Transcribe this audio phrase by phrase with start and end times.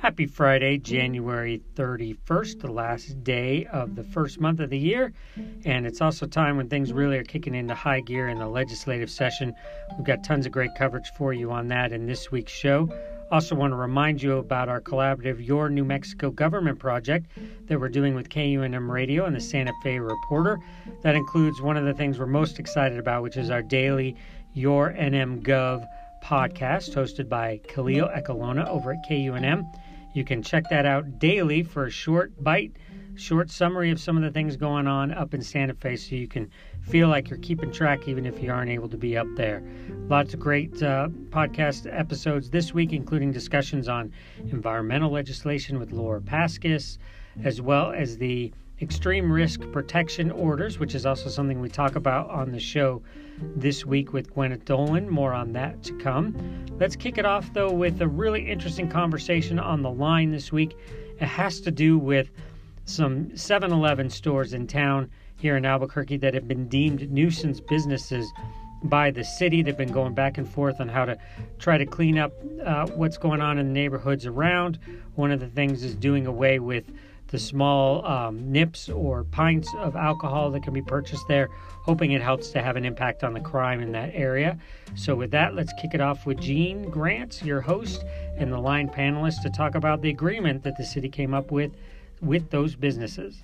[0.00, 5.12] Happy Friday, January 31st, the last day of the first month of the year.
[5.64, 9.10] And it's also time when things really are kicking into high gear in the legislative
[9.10, 9.52] session.
[9.96, 12.88] We've got tons of great coverage for you on that in this week's show.
[13.32, 17.26] Also, want to remind you about our collaborative Your New Mexico Government project
[17.66, 20.60] that we're doing with KUNM Radio and the Santa Fe Reporter.
[21.02, 24.14] That includes one of the things we're most excited about, which is our daily
[24.54, 25.88] Your NM Gov
[26.22, 29.68] podcast hosted by Khalil Ekulona over at KUNM.
[30.18, 32.72] You can check that out daily for a short bite,
[33.14, 36.26] short summary of some of the things going on up in Santa Fe so you
[36.26, 39.62] can feel like you're keeping track even if you aren't able to be up there.
[40.08, 44.12] Lots of great uh, podcast episodes this week, including discussions on
[44.50, 46.98] environmental legislation with Laura Paskus,
[47.44, 52.30] as well as the extreme risk protection orders, which is also something we talk about
[52.30, 53.02] on the show
[53.56, 55.08] this week with Gwyneth Doland.
[55.08, 56.66] More on that to come.
[56.78, 60.76] Let's kick it off, though, with a really interesting conversation on the line this week.
[61.20, 62.30] It has to do with
[62.84, 68.32] some 7 Eleven stores in town here in Albuquerque that have been deemed nuisance businesses
[68.84, 69.62] by the city.
[69.62, 71.18] They've been going back and forth on how to
[71.58, 72.32] try to clean up
[72.64, 74.78] uh, what's going on in the neighborhoods around.
[75.16, 76.84] One of the things is doing away with
[77.28, 81.48] the small um, nips or pints of alcohol that can be purchased there,
[81.82, 84.58] hoping it helps to have an impact on the crime in that area.
[84.94, 88.04] So, with that, let's kick it off with Gene Grants, your host
[88.36, 91.72] and the line panelist, to talk about the agreement that the city came up with
[92.20, 93.42] with those businesses.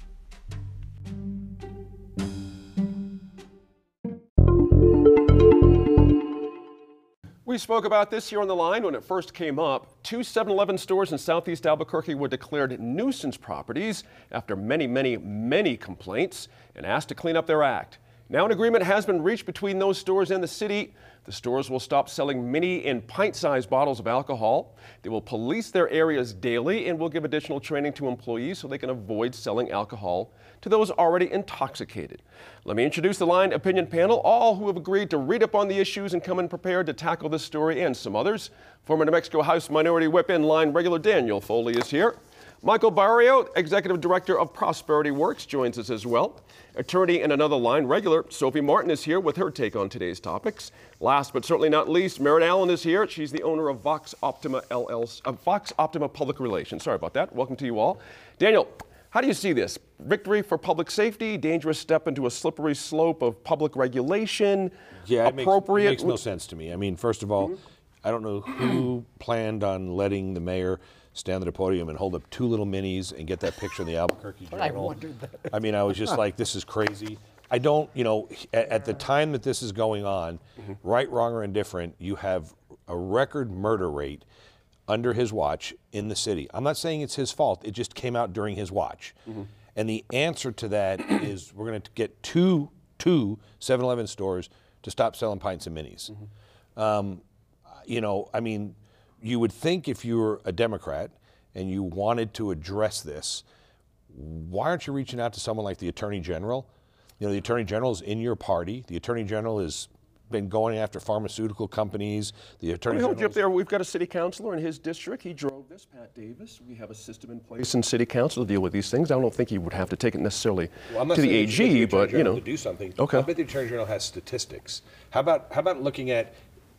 [7.47, 10.03] We spoke about this here on the line when it first came up.
[10.03, 15.77] Two 7 Eleven stores in southeast Albuquerque were declared nuisance properties after many, many, many
[15.77, 17.99] complaints and asked to clean up their act.
[18.31, 20.95] Now, an agreement has been reached between those stores and the city.
[21.25, 24.77] The stores will stop selling mini and pint sized bottles of alcohol.
[25.03, 28.79] They will police their areas daily and will give additional training to employees so they
[28.79, 30.33] can avoid selling alcohol
[30.63, 32.23] to those already intoxicated.
[32.65, 35.69] Let me introduce the line opinion panel, all who have agreed to read up on
[35.69, 38.51] the issues and come in prepared to tackle this story and some others.
[38.85, 42.17] Former New Mexico House Minority Whip in line regular Daniel Foley is here.
[42.63, 46.41] Michael Barrio, Executive Director of Prosperity Works, joins us as well.
[46.77, 50.73] Attorney in another line regular, Sophie Martin is here with her take on today's topics.
[50.99, 53.07] Last but certainly not least, Merritt Allen is here.
[53.07, 56.85] She's the owner of Vox Optima LLC, uh, Vox Optima Public Relations.
[56.85, 57.35] Sorry about that.
[57.35, 58.01] Welcome to you all.
[58.39, 58.67] Daniel,
[59.11, 59.79] how do you see this?
[60.01, 64.71] Victory for public safety, dangerous step into a slippery slope of public regulation,
[65.07, 65.87] yeah, appropriate?
[65.87, 66.73] It makes, it makes no sense to me.
[66.73, 67.75] I mean, first of all, mm -hmm.
[68.05, 70.79] I don't know who planned on letting the mayor
[71.15, 73.89] stand at a podium and hold up two little minis and get that picture in
[73.89, 74.63] the Albuquerque Journal.
[74.63, 75.31] I wondered that.
[75.53, 77.19] I mean, I was just like, this is crazy.
[77.51, 80.77] I don't, you know, at, at the time that this is going on, mm -hmm.
[80.83, 82.55] right, wrong, or indifferent, you have
[82.89, 84.25] a record murder rate
[84.87, 86.49] under his watch in the city.
[86.53, 87.65] I'm not saying it's his fault.
[87.65, 89.15] It just came out during his watch.
[89.29, 89.43] Mm-hmm.
[89.77, 94.49] And the answer to that is we're going to get two two 7-Eleven stores
[94.83, 96.11] to stop selling pints and minis.
[96.11, 96.81] Mm-hmm.
[96.81, 97.21] Um,
[97.87, 98.75] you know, I mean,
[99.25, 101.11] you would think if you were a Democrat
[101.55, 103.43] and you wanted to address this,
[104.09, 106.69] why aren't you reaching out to someone like the Attorney General?
[107.19, 108.85] You know, the Attorney General is in your party.
[108.87, 109.89] The Attorney General has
[110.31, 112.33] been going after pharmaceutical companies.
[112.61, 113.01] The attorney.
[113.01, 113.49] Hold you up there.
[113.49, 115.23] We've got a city councilor in his district.
[115.23, 116.61] He drove this, Pat Davis.
[116.67, 119.11] We have a system in place in city council to deal with these things.
[119.11, 121.85] I don't think he would have to take it necessarily well, to the AG, the
[121.87, 122.93] but you know, to do something.
[122.99, 123.19] Okay.
[123.19, 124.83] I bet the attorney general has statistics.
[125.11, 126.35] How about how about looking at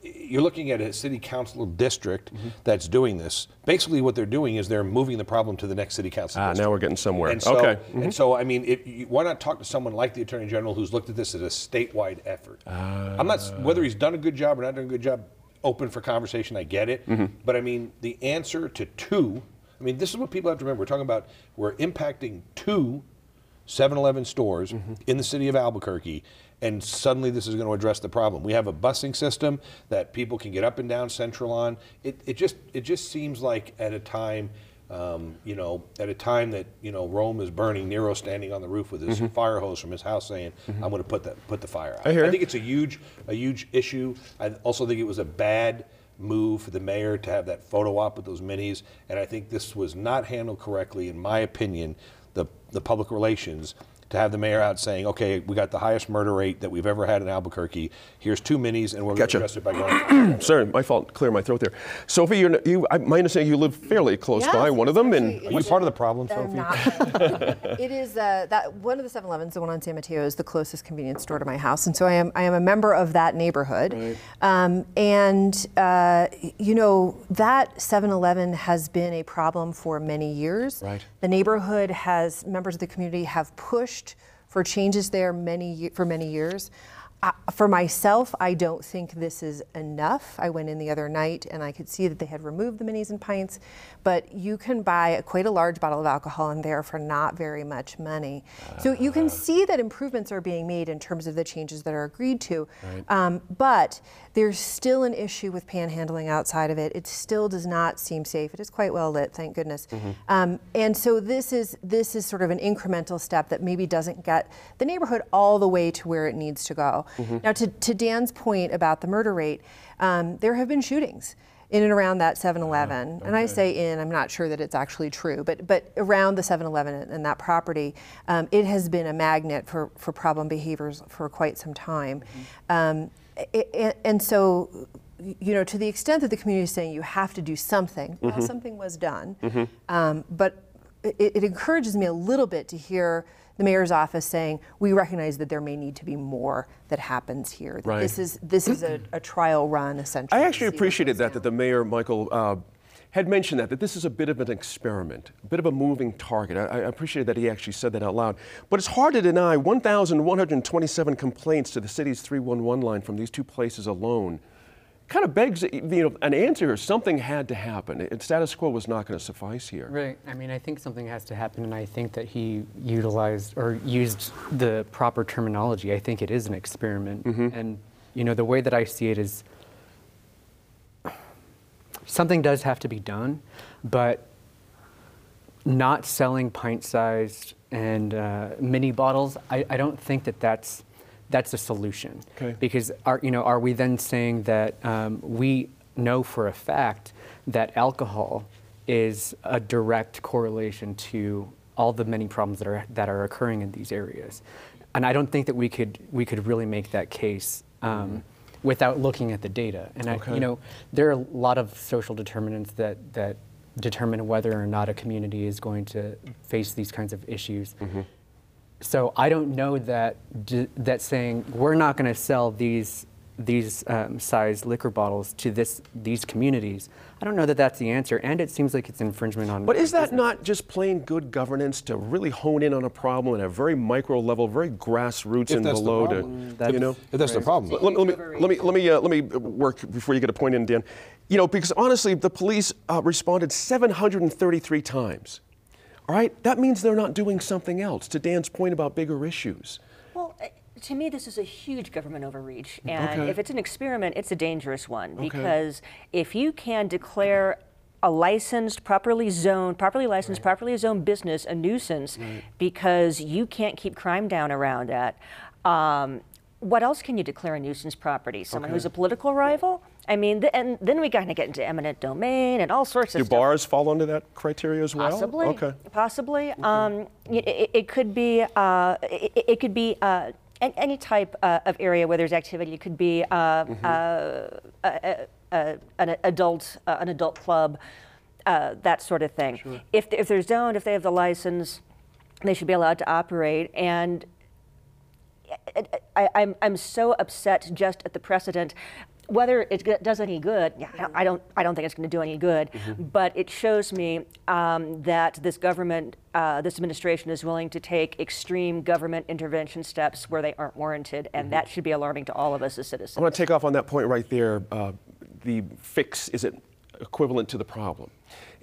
[0.06, 2.50] you're looking at a city council district mm-hmm.
[2.64, 3.48] that's doing this.
[3.66, 6.42] Basically, what they're doing is they're moving the problem to the next city council.
[6.42, 6.66] Ah, district.
[6.66, 7.32] now we're getting somewhere.
[7.32, 7.82] And so, okay.
[7.82, 8.04] Mm-hmm.
[8.04, 10.74] And so, I mean, it, you, why not talk to someone like the attorney general
[10.74, 12.62] who's looked at this as a statewide effort?
[12.68, 15.26] Uh, I'm not whether he's done a good job or not done a good job.
[15.64, 16.56] Open for conversation.
[16.58, 17.26] I get it, mm-hmm.
[17.44, 19.42] but I mean, the answer to two.
[19.80, 20.82] I mean, this is what people have to remember.
[20.82, 23.04] We're talking about we're impacting two
[23.68, 24.94] 7-Eleven stores mm-hmm.
[25.08, 26.24] in the city of Albuquerque
[26.62, 28.44] and suddenly this is going to address the problem.
[28.44, 31.78] We have a busing system that people can get up and down Central on.
[32.04, 34.50] It, it just it just seems like at a time,
[34.90, 38.62] um, you know, at a time that you know Rome is burning, Nero standing on
[38.62, 39.34] the roof with his mm-hmm.
[39.34, 40.84] fire hose from his house saying, mm-hmm.
[40.84, 42.60] "I'm going to put the put the fire out." I, hear I think it's a
[42.60, 44.16] huge a huge issue.
[44.40, 45.86] I also think it was a bad
[46.18, 49.50] move for the mayor to have that photo op with those minis, and I think
[49.50, 51.96] this was not handled correctly, in my opinion.
[52.34, 53.76] The the public relations
[54.16, 56.86] to have the mayor out saying, okay, we got the highest murder rate that we've
[56.86, 57.92] ever had in Albuquerque.
[58.20, 59.40] Here's two minis, and we're Gotcha.
[59.40, 60.40] going to address it by going.
[60.42, 61.14] Sorry, my fault.
[61.14, 61.74] Clear my throat there.
[62.08, 65.14] Sophie, you're, you, I, my understanding you live fairly close Yes, by one of them,
[65.14, 66.54] and actually, Are you part of the problem, Sophie?
[66.54, 66.76] not.
[67.80, 70.44] it is uh, that one of the 7-Elevens, the one on San Mateo, is the
[70.44, 73.14] closest convenience store to my house, and so I am I am a member of
[73.14, 74.18] that neighborhood.
[74.42, 76.28] Um, and uh,
[76.58, 80.82] you know that 7-Eleven has been a problem for many years.
[80.84, 81.04] Right.
[81.22, 84.05] The neighborhood has members of the community have pushed
[84.56, 86.72] for changes there many for many years.
[87.22, 90.36] Uh, for myself, I don't think this is enough.
[90.40, 92.86] I went in the other night and I could see that they had removed the
[92.86, 93.60] minis and pints,
[94.06, 97.36] but you can buy a, quite a large bottle of alcohol in there for not
[97.36, 98.44] very much money.
[98.80, 101.94] So you can see that improvements are being made in terms of the changes that
[101.94, 102.68] are agreed to.
[103.10, 104.00] Um, but
[104.36, 106.92] there's still an issue with panhandling outside of it.
[106.94, 108.54] It still does not seem safe.
[108.54, 109.88] It is quite well lit, thank goodness.
[110.30, 114.24] Um, and so this is this is sort of an incremental step that maybe doesn't
[114.24, 117.08] get the neighborhood all the way to where it needs to go.
[117.44, 119.62] Now, to, to Dan's point about the murder rate,
[120.00, 121.36] um, there have been shootings
[121.72, 123.22] in and around that 7-Eleven.
[123.26, 126.42] And I say in, I'm not sure that it's actually true, but but around the
[126.42, 127.96] 7-Eleven and, and that property,
[128.28, 132.24] um, it has been a magnet for, for problem behaviors for quite some time.
[132.70, 134.88] Um, a- a- and so,
[135.40, 138.18] you know, to the extent that the community is saying you have to do something,
[138.22, 139.36] well, something was done.
[139.90, 140.62] Um, but
[141.04, 143.26] it, it encourages me a little bit to hear
[143.58, 147.52] the mayor's office saying we recognize that there may need to be more that happens
[147.52, 147.76] here.
[147.76, 148.02] That Right.
[148.02, 150.40] This is this is a, a trial run essentially.
[150.40, 151.34] I actually appreciated that, down.
[151.34, 152.58] that the mayor, Michael, uh,
[153.12, 155.72] had mentioned that, that this is a bit of an experiment, a bit of a
[155.72, 156.58] moving target.
[156.58, 158.36] I, I appreciated that he actually said that out loud.
[158.70, 163.46] But it's hard to deny 1,127 complaints to the city's 311 line from these two
[163.46, 164.42] places alone.
[165.08, 166.78] Kind of begs you know, an answer here.
[166.78, 168.02] Something had to happen.
[168.02, 169.88] It, status quo was not going to suffice here.
[169.90, 170.18] Right.
[170.26, 173.80] I mean, I think something has to happen, and I think that he utilized or
[173.86, 175.94] used the proper terminology.
[175.94, 177.78] I think it is an experiment, and
[178.16, 179.44] you know, the way that I see it is
[182.06, 183.42] something does have to be done,
[183.84, 184.26] but
[185.66, 189.38] not selling pint-sized and uh, mini bottles.
[189.50, 190.84] I, I don't think that that's
[191.30, 192.22] that's a solution.
[192.36, 192.56] Okay.
[192.60, 197.14] Because are you know are we then saying that um, we know for a fact
[197.48, 198.46] that alcohol
[198.88, 203.72] is a direct correlation to all the many problems that are that are occurring in
[203.72, 204.42] these areas,
[204.94, 207.64] and I don't think that we could we could really make that case.
[207.82, 208.24] Um,
[208.64, 210.34] Without looking at the data, and I, Okay.
[210.34, 210.58] you know,
[210.92, 213.38] there are a lot of social determinants that that
[213.80, 216.16] determine whether or not a community is going to
[216.48, 217.76] face these kinds of issues.
[218.86, 220.16] So I don't know that
[220.46, 225.50] d- that saying we're not going to sell these these um, size liquor bottles to
[225.52, 226.88] this these communities.
[227.20, 229.66] I don't know that that's the answer, and it seems like it's infringement on.
[229.66, 230.18] But is that business.
[230.18, 233.74] not just plain good governance to really hone in on a problem at a very
[233.74, 236.56] micro level, very grassroots If and that's the below problem.
[236.58, 236.96] to, you know?
[237.12, 237.72] If that's the problem.
[237.82, 240.34] Let, let me let me let me uh, let me work before you get a
[240.34, 240.84] point in, Dan.
[241.28, 245.42] You know, because honestly, the police uh, responded 733 times.
[246.08, 248.08] All right, that means they're not doing something else.
[248.10, 249.80] To Dan's point about bigger issues.
[250.14, 250.48] Well, uh,
[250.82, 252.80] to me, this is a huge government overreach.
[252.86, 253.30] And Okay.
[253.30, 255.82] if it's an experiment, it's a dangerous one because
[256.14, 257.58] if you can declare
[258.04, 262.20] a licensed, properly zoned, properly licensed, properly zoned business a nuisance
[262.60, 265.18] because you can't keep crime down around that,
[265.64, 266.22] um,
[266.60, 268.44] what else can you declare a nuisance property?
[268.44, 269.82] Someone who's a political rival?
[270.08, 273.16] I mean, th- and then we kind of get into eminent domain and all sorts
[273.16, 273.38] of Do stuff.
[273.40, 275.10] bars fall under that criteria as well?
[275.10, 275.48] Possibly.
[275.48, 275.74] Okay.
[275.92, 276.52] Possibly.
[276.64, 278.46] Um, it, it could be.
[278.56, 279.96] Uh, it, it could be.
[280.02, 280.32] Uh,
[280.62, 282.74] any type uh, of area where there's activity.
[282.74, 283.86] It could be uh, Mm-hmm.
[283.86, 287.78] uh, a- a- an adult, uh, an adult club,
[288.46, 289.82] uh, that sort of thing.
[289.94, 291.82] If, if they're zoned, if they have the license,
[292.42, 293.70] they should be allowed to operate.
[293.76, 294.26] And
[296.16, 298.74] I, I'm, I'm so upset just at the precedent.
[299.28, 302.10] Whether it does any good, yeah, I don't- I don't, I don't think it's going
[302.10, 302.70] to do any good.
[303.12, 308.20] But it shows me um, that this government, uh, this administration, is willing to take
[308.20, 312.54] extreme government intervention steps where they aren't warranted, and that should be alarming to all
[312.54, 313.18] of us as citizens.
[313.18, 314.64] I want to take off on that point right there.
[314.72, 314.92] Uh,
[315.44, 316.56] the fix is it
[317.02, 318.10] equivalent to the problem?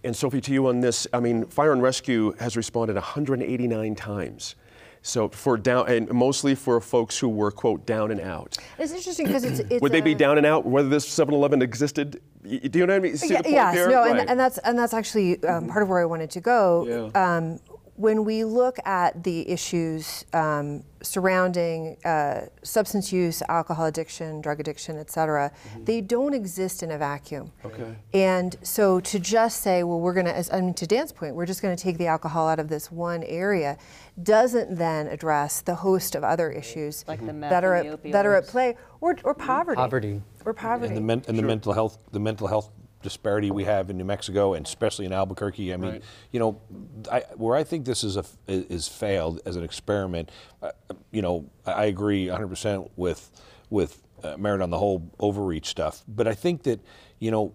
[0.05, 4.57] And Sophie, to you on this, I mean, fire and rescue has responded 189 times.
[5.03, 8.57] So for down, and mostly for folks who were quote down and out.
[8.79, 12.21] It's interesting because it's, it's Would they be down and out whether this 7-Eleven existed?
[12.45, 13.17] Do you know what I mean?
[13.17, 13.89] See Yeah, the point yes, there?
[13.91, 14.21] no, Right.
[14.21, 17.11] and, and that's and that's actually um, part of where I wanted to go.
[17.15, 17.37] Yeah.
[17.37, 17.59] Um,
[17.97, 24.97] when we look at the issues um, surrounding uh, substance use, alcohol addiction, drug addiction,
[24.97, 25.85] et cetera, mm-hmm.
[25.85, 27.53] they don't exist in a vacuum.
[27.65, 27.95] Okay.
[28.15, 31.47] And so to just say, well, we're going to, I mean, to Dan's point, we're
[31.47, 33.77] just going to take the alcohol out of this one area,
[34.23, 38.47] doesn't then address the host of other issues like that are at, that are at
[38.47, 39.77] play, or, or poverty.
[39.77, 40.23] Poverty.
[40.47, 40.89] Or poverty.
[40.89, 41.37] And the, men, and sure.
[41.37, 42.71] the mental health, the mental health
[43.03, 45.73] disparity we have in New Mexico and especially in Albuquerque.
[45.73, 46.03] I mean, right.
[46.31, 46.61] you know,
[47.11, 50.31] I, where I think this is a, is failed as an experiment.
[50.63, 50.71] Uh,
[51.11, 53.31] you know, I agree 100% with
[53.71, 56.81] with uh, Merritt on the whole overreach stuff, but I think that
[57.19, 57.55] you know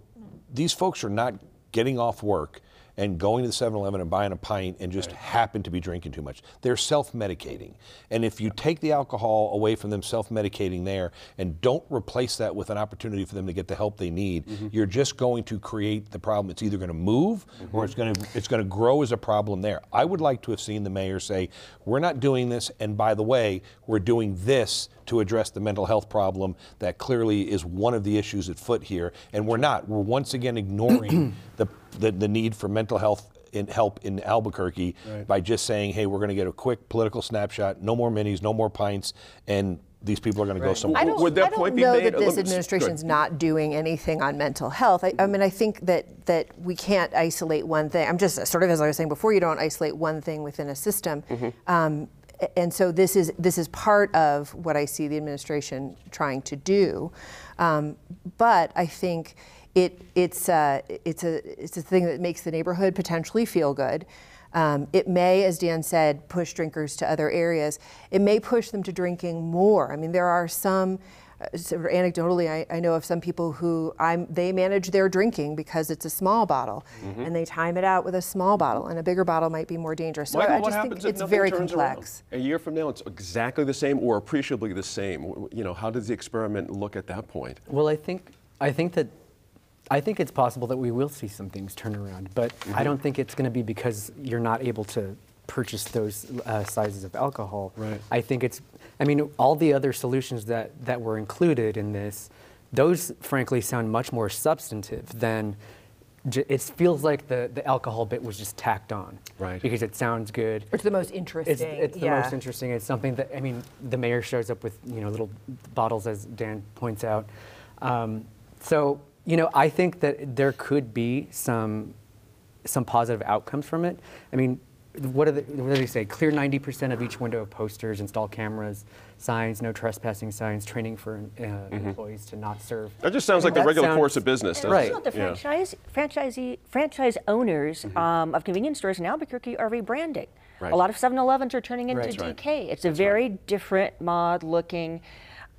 [0.54, 1.36] these folks are not
[1.72, 2.62] getting off work
[2.98, 5.18] and going to the 7-Eleven and buying a pint and just right.
[5.18, 6.42] happen to be drinking too much.
[6.62, 7.76] They're self-medicating.
[8.10, 12.56] And if you take the alcohol away from them self-medicating there and don't replace that
[12.56, 14.68] with an opportunity for them to get the help they need, mm-hmm.
[14.72, 16.50] you're just going to create the problem.
[16.50, 17.76] It's either going to move mm-hmm.
[17.76, 19.82] or it's going to it's going to grow as a problem there.
[19.94, 21.50] I would like to have seen the mayor say,
[21.86, 25.86] "We're not doing this and by the way, we're doing this to address the mental
[25.86, 29.88] health problem that clearly is one of the issues at foot here." And we're not.
[29.88, 31.68] We're once again ignoring the
[32.00, 35.28] the, the need for mental health in help in Albuquerque right.
[35.28, 38.42] by just saying, hey, we're going to get a quick political snapshot, no more minis,
[38.42, 39.14] no more pints,
[39.48, 41.02] and these people are going to go somewhere.
[41.02, 44.38] I don't, Would that I don't point know that this administration's not doing anything on
[44.38, 45.04] mental health.
[45.04, 48.08] I, I, mean, I think that that we can't isolate one thing.
[48.08, 50.70] I'm just sort of as I was saying before, you don't isolate one thing within
[50.70, 51.24] a system.
[51.24, 51.50] Mm-hmm.
[51.72, 52.08] Um,
[52.56, 56.56] and so this is this is part of what I see the administration trying to
[56.56, 57.12] do.
[57.60, 57.96] Um,
[58.38, 59.36] but I think
[59.78, 64.08] it, it's, uh, it's, a, it's a thing that makes the neighborhood potentially feel good.
[64.54, 67.78] Um, it may, as Dan said, push drinkers to other areas.
[68.10, 69.94] It may push them to drinking more.
[69.94, 70.98] I mean, there are some,
[71.56, 75.56] sort of anecdotally, I, I, know of some people who I'm, they manage their drinking
[75.56, 77.22] because it's a small bottle, mm-hmm.
[77.22, 79.78] and they time it out with a small bottle, and a bigger bottle might be
[79.78, 80.32] more dangerous.
[80.32, 82.24] So Michael, I, I just think it's very complex.
[82.32, 82.42] Around?
[82.42, 85.48] A year from now, it's exactly the same or appreciably the same.
[85.52, 87.60] You know, how does the experiment look at that point?
[87.68, 89.08] Well, I think I think that
[89.92, 92.76] I think it's possible that we will see some things turn around, but mm-hmm.
[92.76, 95.16] I don't think it's going to be because you're not able to
[95.48, 97.72] purchase those uh, sizes of alcohol.
[97.78, 98.00] Right.
[98.12, 98.62] I think it's,
[99.00, 102.30] I mean, all the other solutions that, that were included in this,
[102.74, 105.56] those frankly sound much more substantive than
[106.26, 109.18] it feels like the, the alcohol bit was just tacked on.
[109.40, 109.62] Right.
[109.62, 110.66] Because it sounds good.
[110.74, 111.54] It's the most interesting.
[111.54, 112.20] It's, it's the yeah.
[112.20, 112.72] most interesting.
[112.72, 115.30] It's something that, I mean, the mayor shows up with, you know, little
[115.74, 117.30] bottles, as Dan points out.
[117.82, 118.26] Um,
[118.60, 121.94] so you know, I think that there could be some
[122.66, 124.00] some positive outcomes from it.
[124.34, 124.60] I mean,
[125.00, 126.06] what do they, what do they say?
[126.06, 128.86] Clear 90% of each window of posters, install cameras,
[129.18, 131.88] signs, no trespassing signs, training for uh, mm-hmm.
[131.88, 132.92] employees to not serve.
[133.02, 134.64] That just sounds like the regular sounds, course of business.
[134.64, 134.92] Right.
[135.04, 135.94] The franchise, yeah.
[135.94, 137.98] franchisee, franchise owners mm-hmm.
[137.98, 140.28] um, of convenience stores in Albuquerque are rebranding.
[140.60, 140.74] Right.
[140.74, 142.36] A lot of 7-Elevens are turning into right.
[142.36, 142.46] DK.
[142.46, 142.70] Right.
[142.70, 143.48] It's a very right.
[143.48, 145.02] different mod looking,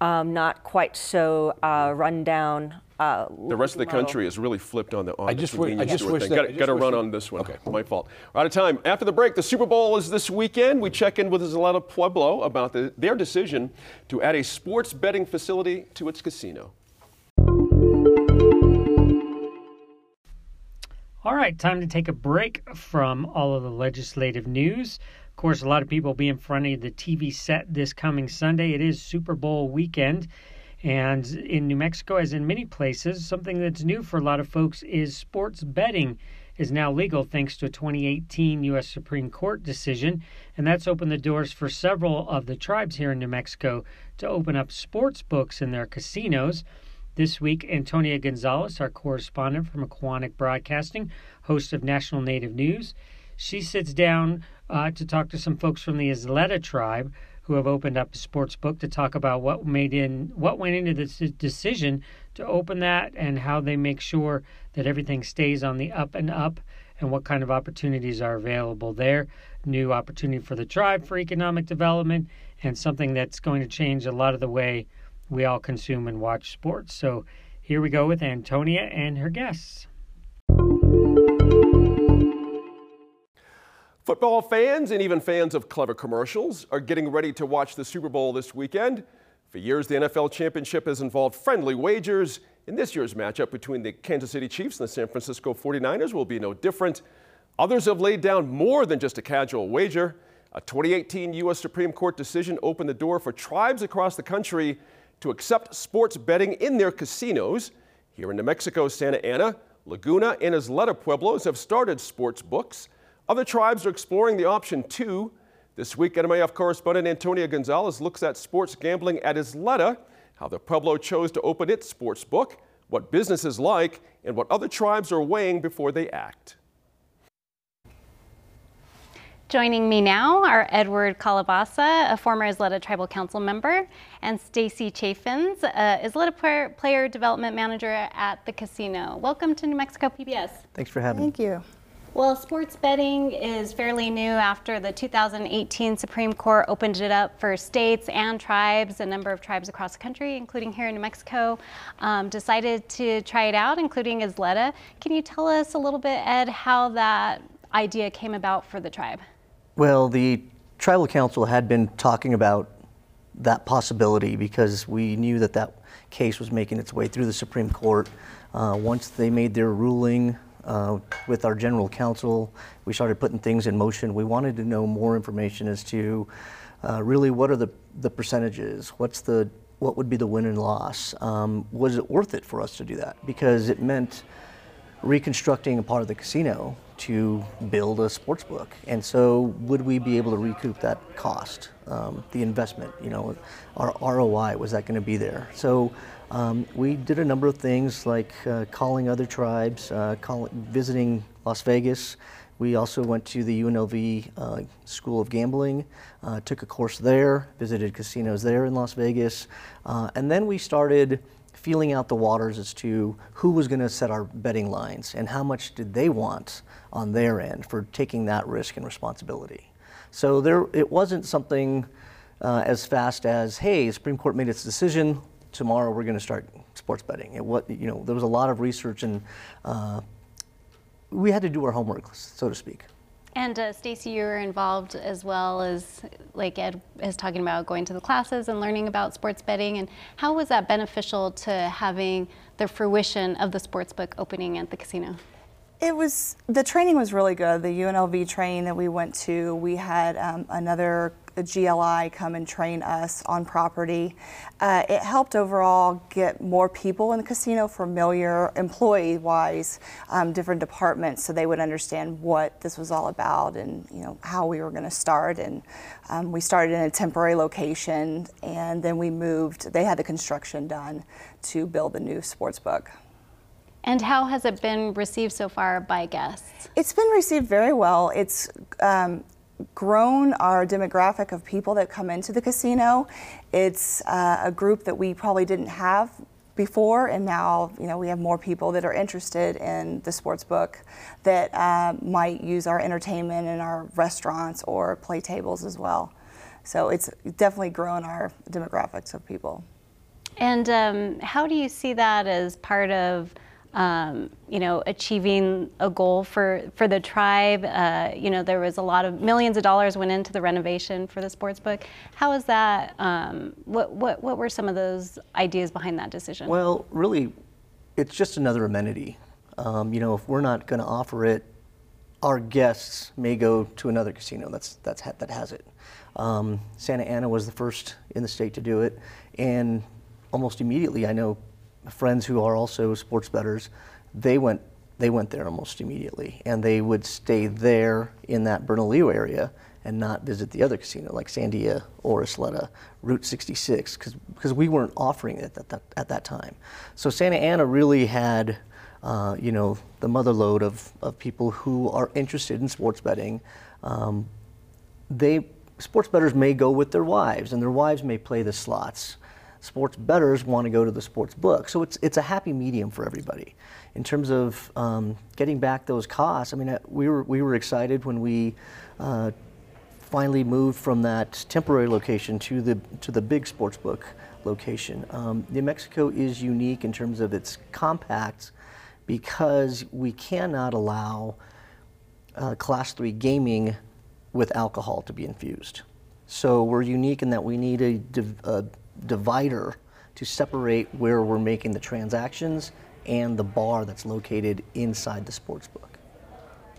[0.00, 4.00] um, not quite so uh, rundown uh, the rest of the model.
[4.00, 6.56] country is really flipped on the on I just, the I just wish thing.
[6.56, 7.42] Got to run on this one.
[7.42, 7.54] Okay.
[7.70, 8.08] My fault.
[8.34, 8.80] We're out of time.
[8.84, 10.80] After the break, the Super Bowl is this weekend.
[10.80, 13.70] We check in with Isleta Pueblo about the, their decision
[14.08, 16.72] to add a sports betting facility to its casino.
[21.24, 24.98] All right, time to take a break from all of the legislative news.
[25.28, 27.92] Of course, a lot of people will be in front of the TV set this
[27.92, 28.72] coming Sunday.
[28.72, 30.26] It is Super Bowl weekend.
[30.82, 34.48] And in New Mexico, as in many places, something that's new for a lot of
[34.48, 36.18] folks is sports betting
[36.56, 38.88] is now legal thanks to a 2018 U.S.
[38.88, 40.22] Supreme Court decision.
[40.56, 43.84] And that's opened the doors for several of the tribes here in New Mexico
[44.18, 46.64] to open up sports books in their casinos.
[47.16, 51.10] This week, Antonia Gonzalez, our correspondent from Koahnic Broadcasting,
[51.42, 52.94] host of National Native News,
[53.36, 57.12] she sits down uh, to talk to some folks from the Isleta tribe
[57.48, 60.74] who have opened up a sports book to talk about what made in what went
[60.74, 62.02] into this decision
[62.34, 64.42] to open that and how they make sure
[64.74, 66.60] that everything stays on the up and up
[67.00, 69.26] and what kind of opportunities are available there.
[69.64, 72.28] New opportunity for the tribe for economic development
[72.62, 74.86] and something that's going to change a lot of the way
[75.30, 76.94] we all consume and watch sports.
[76.94, 77.24] So
[77.62, 79.87] here we go with Antonia and her guests.
[84.08, 88.08] Football fans and even fans of clever commercials are getting ready to watch the Super
[88.08, 89.04] Bowl this weekend.
[89.50, 92.40] For years, the NFL championship has involved friendly wagers.
[92.66, 96.24] In this year's matchup between the Kansas City Chiefs and the San Francisco 49ers will
[96.24, 97.02] be no different.
[97.58, 100.16] Others have laid down more than just a casual wager.
[100.52, 101.58] A 2018 U.S.
[101.58, 104.78] Supreme Court decision opened the door for tribes across the country
[105.20, 107.72] to accept sports betting in their casinos.
[108.14, 112.88] Here in New Mexico, Santa Ana, Laguna, and Isleta Pueblos have started sports books.
[113.28, 115.30] Other tribes are exploring the option too.
[115.76, 119.98] This week, NMiF correspondent Antonia Gonzalez looks at sports gambling at Isleta,
[120.36, 124.50] how the Pueblo chose to open its sports book, what business is like, and what
[124.50, 126.56] other tribes are weighing before they act.
[129.50, 133.88] Joining me now are Edward Calabasa, a former Isleta Tribal Council member,
[134.22, 139.18] and Stacy Chaffins, a Isleta Player Development Manager at the casino.
[139.18, 140.50] Welcome to New Mexico PBS.
[140.72, 141.26] Thanks for having me.
[141.26, 141.62] Thank you.
[142.14, 147.56] Well, sports betting is fairly new after the 2018 Supreme Court opened it up for
[147.56, 149.00] states and tribes.
[149.00, 151.58] A number of tribes across the country, including here in New Mexico,
[152.00, 154.72] um, decided to try it out, including Isleta.
[155.00, 157.42] Can you tell us a little bit, Ed, how that
[157.74, 159.20] idea came about for the tribe?
[159.76, 160.42] Well, the
[160.78, 162.70] tribal council had been talking about
[163.36, 167.70] that possibility because we knew that that case was making its way through the Supreme
[167.70, 168.08] Court.
[168.54, 170.36] Uh, once they made their ruling
[170.68, 172.52] uh, with our general counsel,
[172.84, 174.14] we started putting things in motion.
[174.14, 176.28] We wanted to know more information as to
[176.88, 177.70] uh, really what are the,
[178.00, 181.14] the percentages, what's the what would be the win and loss?
[181.20, 183.16] Um, was it worth it for us to do that?
[183.24, 184.24] Because it meant
[185.02, 188.68] reconstructing a part of the casino to build a sports book.
[188.88, 192.92] And so, would we be able to recoup that cost, um, the investment?
[193.00, 193.36] You know,
[193.76, 195.48] our ROI was that going to be there?
[195.54, 195.92] So,
[196.30, 201.24] um, we did a number of things like uh, calling other tribes, uh, call, visiting
[201.44, 202.16] Las Vegas.
[202.58, 205.84] We also went to the UNLV uh, School of Gambling,
[206.22, 209.46] uh, took a course there, visited casinos there in Las Vegas,
[209.86, 211.22] uh, and then we started
[211.54, 215.28] feeling out the waters as to who was going to set our betting lines and
[215.28, 219.70] how much did they want on their end for taking that risk and responsibility.
[220.10, 221.86] So there, it wasn't something
[222.40, 225.20] uh, as fast as, hey, Supreme Court made its decision.
[225.52, 227.34] Tomorrow we're going to start sports betting.
[227.34, 229.22] It what you know there was a lot of research and
[229.64, 230.00] uh,
[231.10, 232.84] we had to do our homework, so to speak.
[233.34, 236.02] And uh, Stacy, you were involved as well as,
[236.34, 239.78] like Ed is talking about, going to the classes and learning about sports betting.
[239.78, 242.26] And how was that beneficial to having
[242.56, 245.14] the fruition of the sports book opening at the casino?
[245.80, 247.62] It was the training was really good.
[247.62, 252.82] The UNLV training that we went to, we had um, another GLI come and train
[252.82, 254.16] us on property.
[254.60, 259.80] Uh, it helped overall get more people in the casino familiar, employee-wise,
[260.10, 264.18] um, different departments, so they would understand what this was all about and you know
[264.22, 265.38] how we were going to start.
[265.38, 265.62] And
[266.08, 269.72] um, we started in a temporary location, and then we moved.
[269.72, 271.04] They had the construction done
[271.42, 272.90] to build the new sports book.
[273.84, 276.68] And how has it been received so far by guests?
[276.76, 278.10] It's been received very well.
[278.14, 279.24] It's um,
[279.74, 283.06] grown our demographic of people that come into the casino.
[283.52, 286.10] It's uh, a group that we probably didn't have
[286.54, 290.44] before, and now you know we have more people that are interested in the sports
[290.44, 290.80] book
[291.22, 296.12] that uh, might use our entertainment in our restaurants or play tables as well.
[296.64, 299.64] So it's definitely grown our demographics of people.
[300.36, 303.32] And um, how do you see that as part of
[303.74, 307.64] um, you know, achieving a goal for, for the tribe.
[307.64, 311.06] Uh, you know, there was a lot of millions of dollars went into the renovation
[311.06, 311.84] for the sports book.
[312.14, 312.94] How is that?
[312.98, 316.48] Um, what, what, what were some of those ideas behind that decision?
[316.48, 317.32] Well, really,
[317.96, 319.18] it's just another amenity.
[319.58, 321.44] Um, you know, if we're not going to offer it,
[322.22, 325.64] our guests may go to another casino that's, that's ha- that has it.
[326.16, 328.98] Um, Santa Ana was the first in the state to do it,
[329.38, 329.84] and
[330.32, 331.36] almost immediately, I know
[331.88, 333.70] friends who are also sports bettors,
[334.14, 334.60] they went
[334.98, 339.52] they went there almost immediately, and they would stay there in that Bernalillo area
[339.84, 342.68] and not visit the other casino like Sandia or Isleta,
[343.02, 343.96] Route 66,
[344.34, 346.54] because we weren't offering it at that, at that time.
[346.96, 348.58] So Santa Ana really had,
[349.04, 353.40] uh, you know, the mother lode of, of people who are interested in sports betting.
[353.84, 354.28] Um,
[355.10, 355.46] they
[355.78, 359.16] sports bettors may go with their wives, and their wives may play the slots
[359.60, 361.68] sports bettors want to go to the sports book.
[361.68, 363.54] So it's, it's a happy medium for everybody.
[363.94, 367.54] In terms of um, getting back those costs, I mean, uh, we were, we were
[367.54, 368.54] excited when we
[369.00, 369.32] uh,
[370.00, 374.06] finally moved from that temporary location to the, to the big sports book
[374.44, 375.04] location.
[375.10, 378.52] Um, New Mexico is unique in terms of its compact
[379.06, 381.34] because we cannot allow
[382.36, 383.76] uh, class three gaming
[384.32, 385.82] with alcohol to be infused.
[386.26, 388.00] So we're unique in that we need a,
[388.44, 388.64] a
[389.06, 389.76] divider
[390.14, 392.72] to separate where we're making the transactions
[393.06, 395.98] and the bar that's located inside the sports book.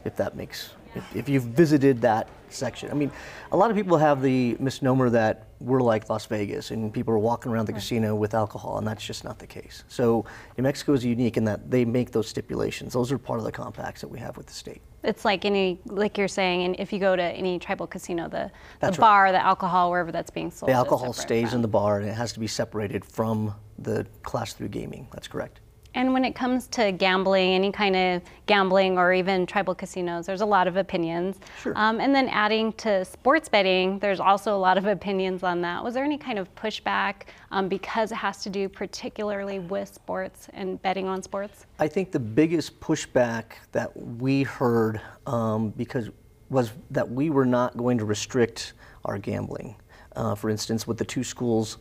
[0.06, 3.12] If that makes If, if you've visited that section, I mean,
[3.52, 7.20] a lot of people have the misnomer that we're like Las Vegas and people are
[7.20, 9.84] walking around the casino with alcohol, and that's just not the case.
[9.88, 10.26] So
[10.58, 12.94] New Mexico is unique in that they make those stipulations.
[12.94, 14.82] Those are part of the compacts that we have with the state.
[15.04, 18.52] It's like any, like you're saying, and if you go to any tribal casino, the,
[18.82, 19.00] the right.
[19.00, 20.70] bar, the alcohol, wherever that's being sold.
[20.70, 24.06] The alcohol stays from- in the bar and it has to be separated from the
[24.24, 25.08] class three gaming.
[25.14, 25.62] That's correct.
[25.96, 30.42] And when it comes to gambling, any kind of gambling or even tribal casinos, there's
[30.42, 31.40] a lot of opinions.
[31.62, 31.74] Sure.
[31.76, 35.84] Um, and then adding to sports betting, there's also a lot of opinions on that.
[35.84, 40.48] Was there any kind of pushback um, because it has to do particularly with sports
[40.54, 41.66] and betting on sports?
[41.80, 46.10] I think the biggest pushback that we heard um, because
[46.50, 48.74] was that we were not going to restrict
[49.06, 49.76] our gambling.
[50.16, 51.78] Uh, for instance, with the two schools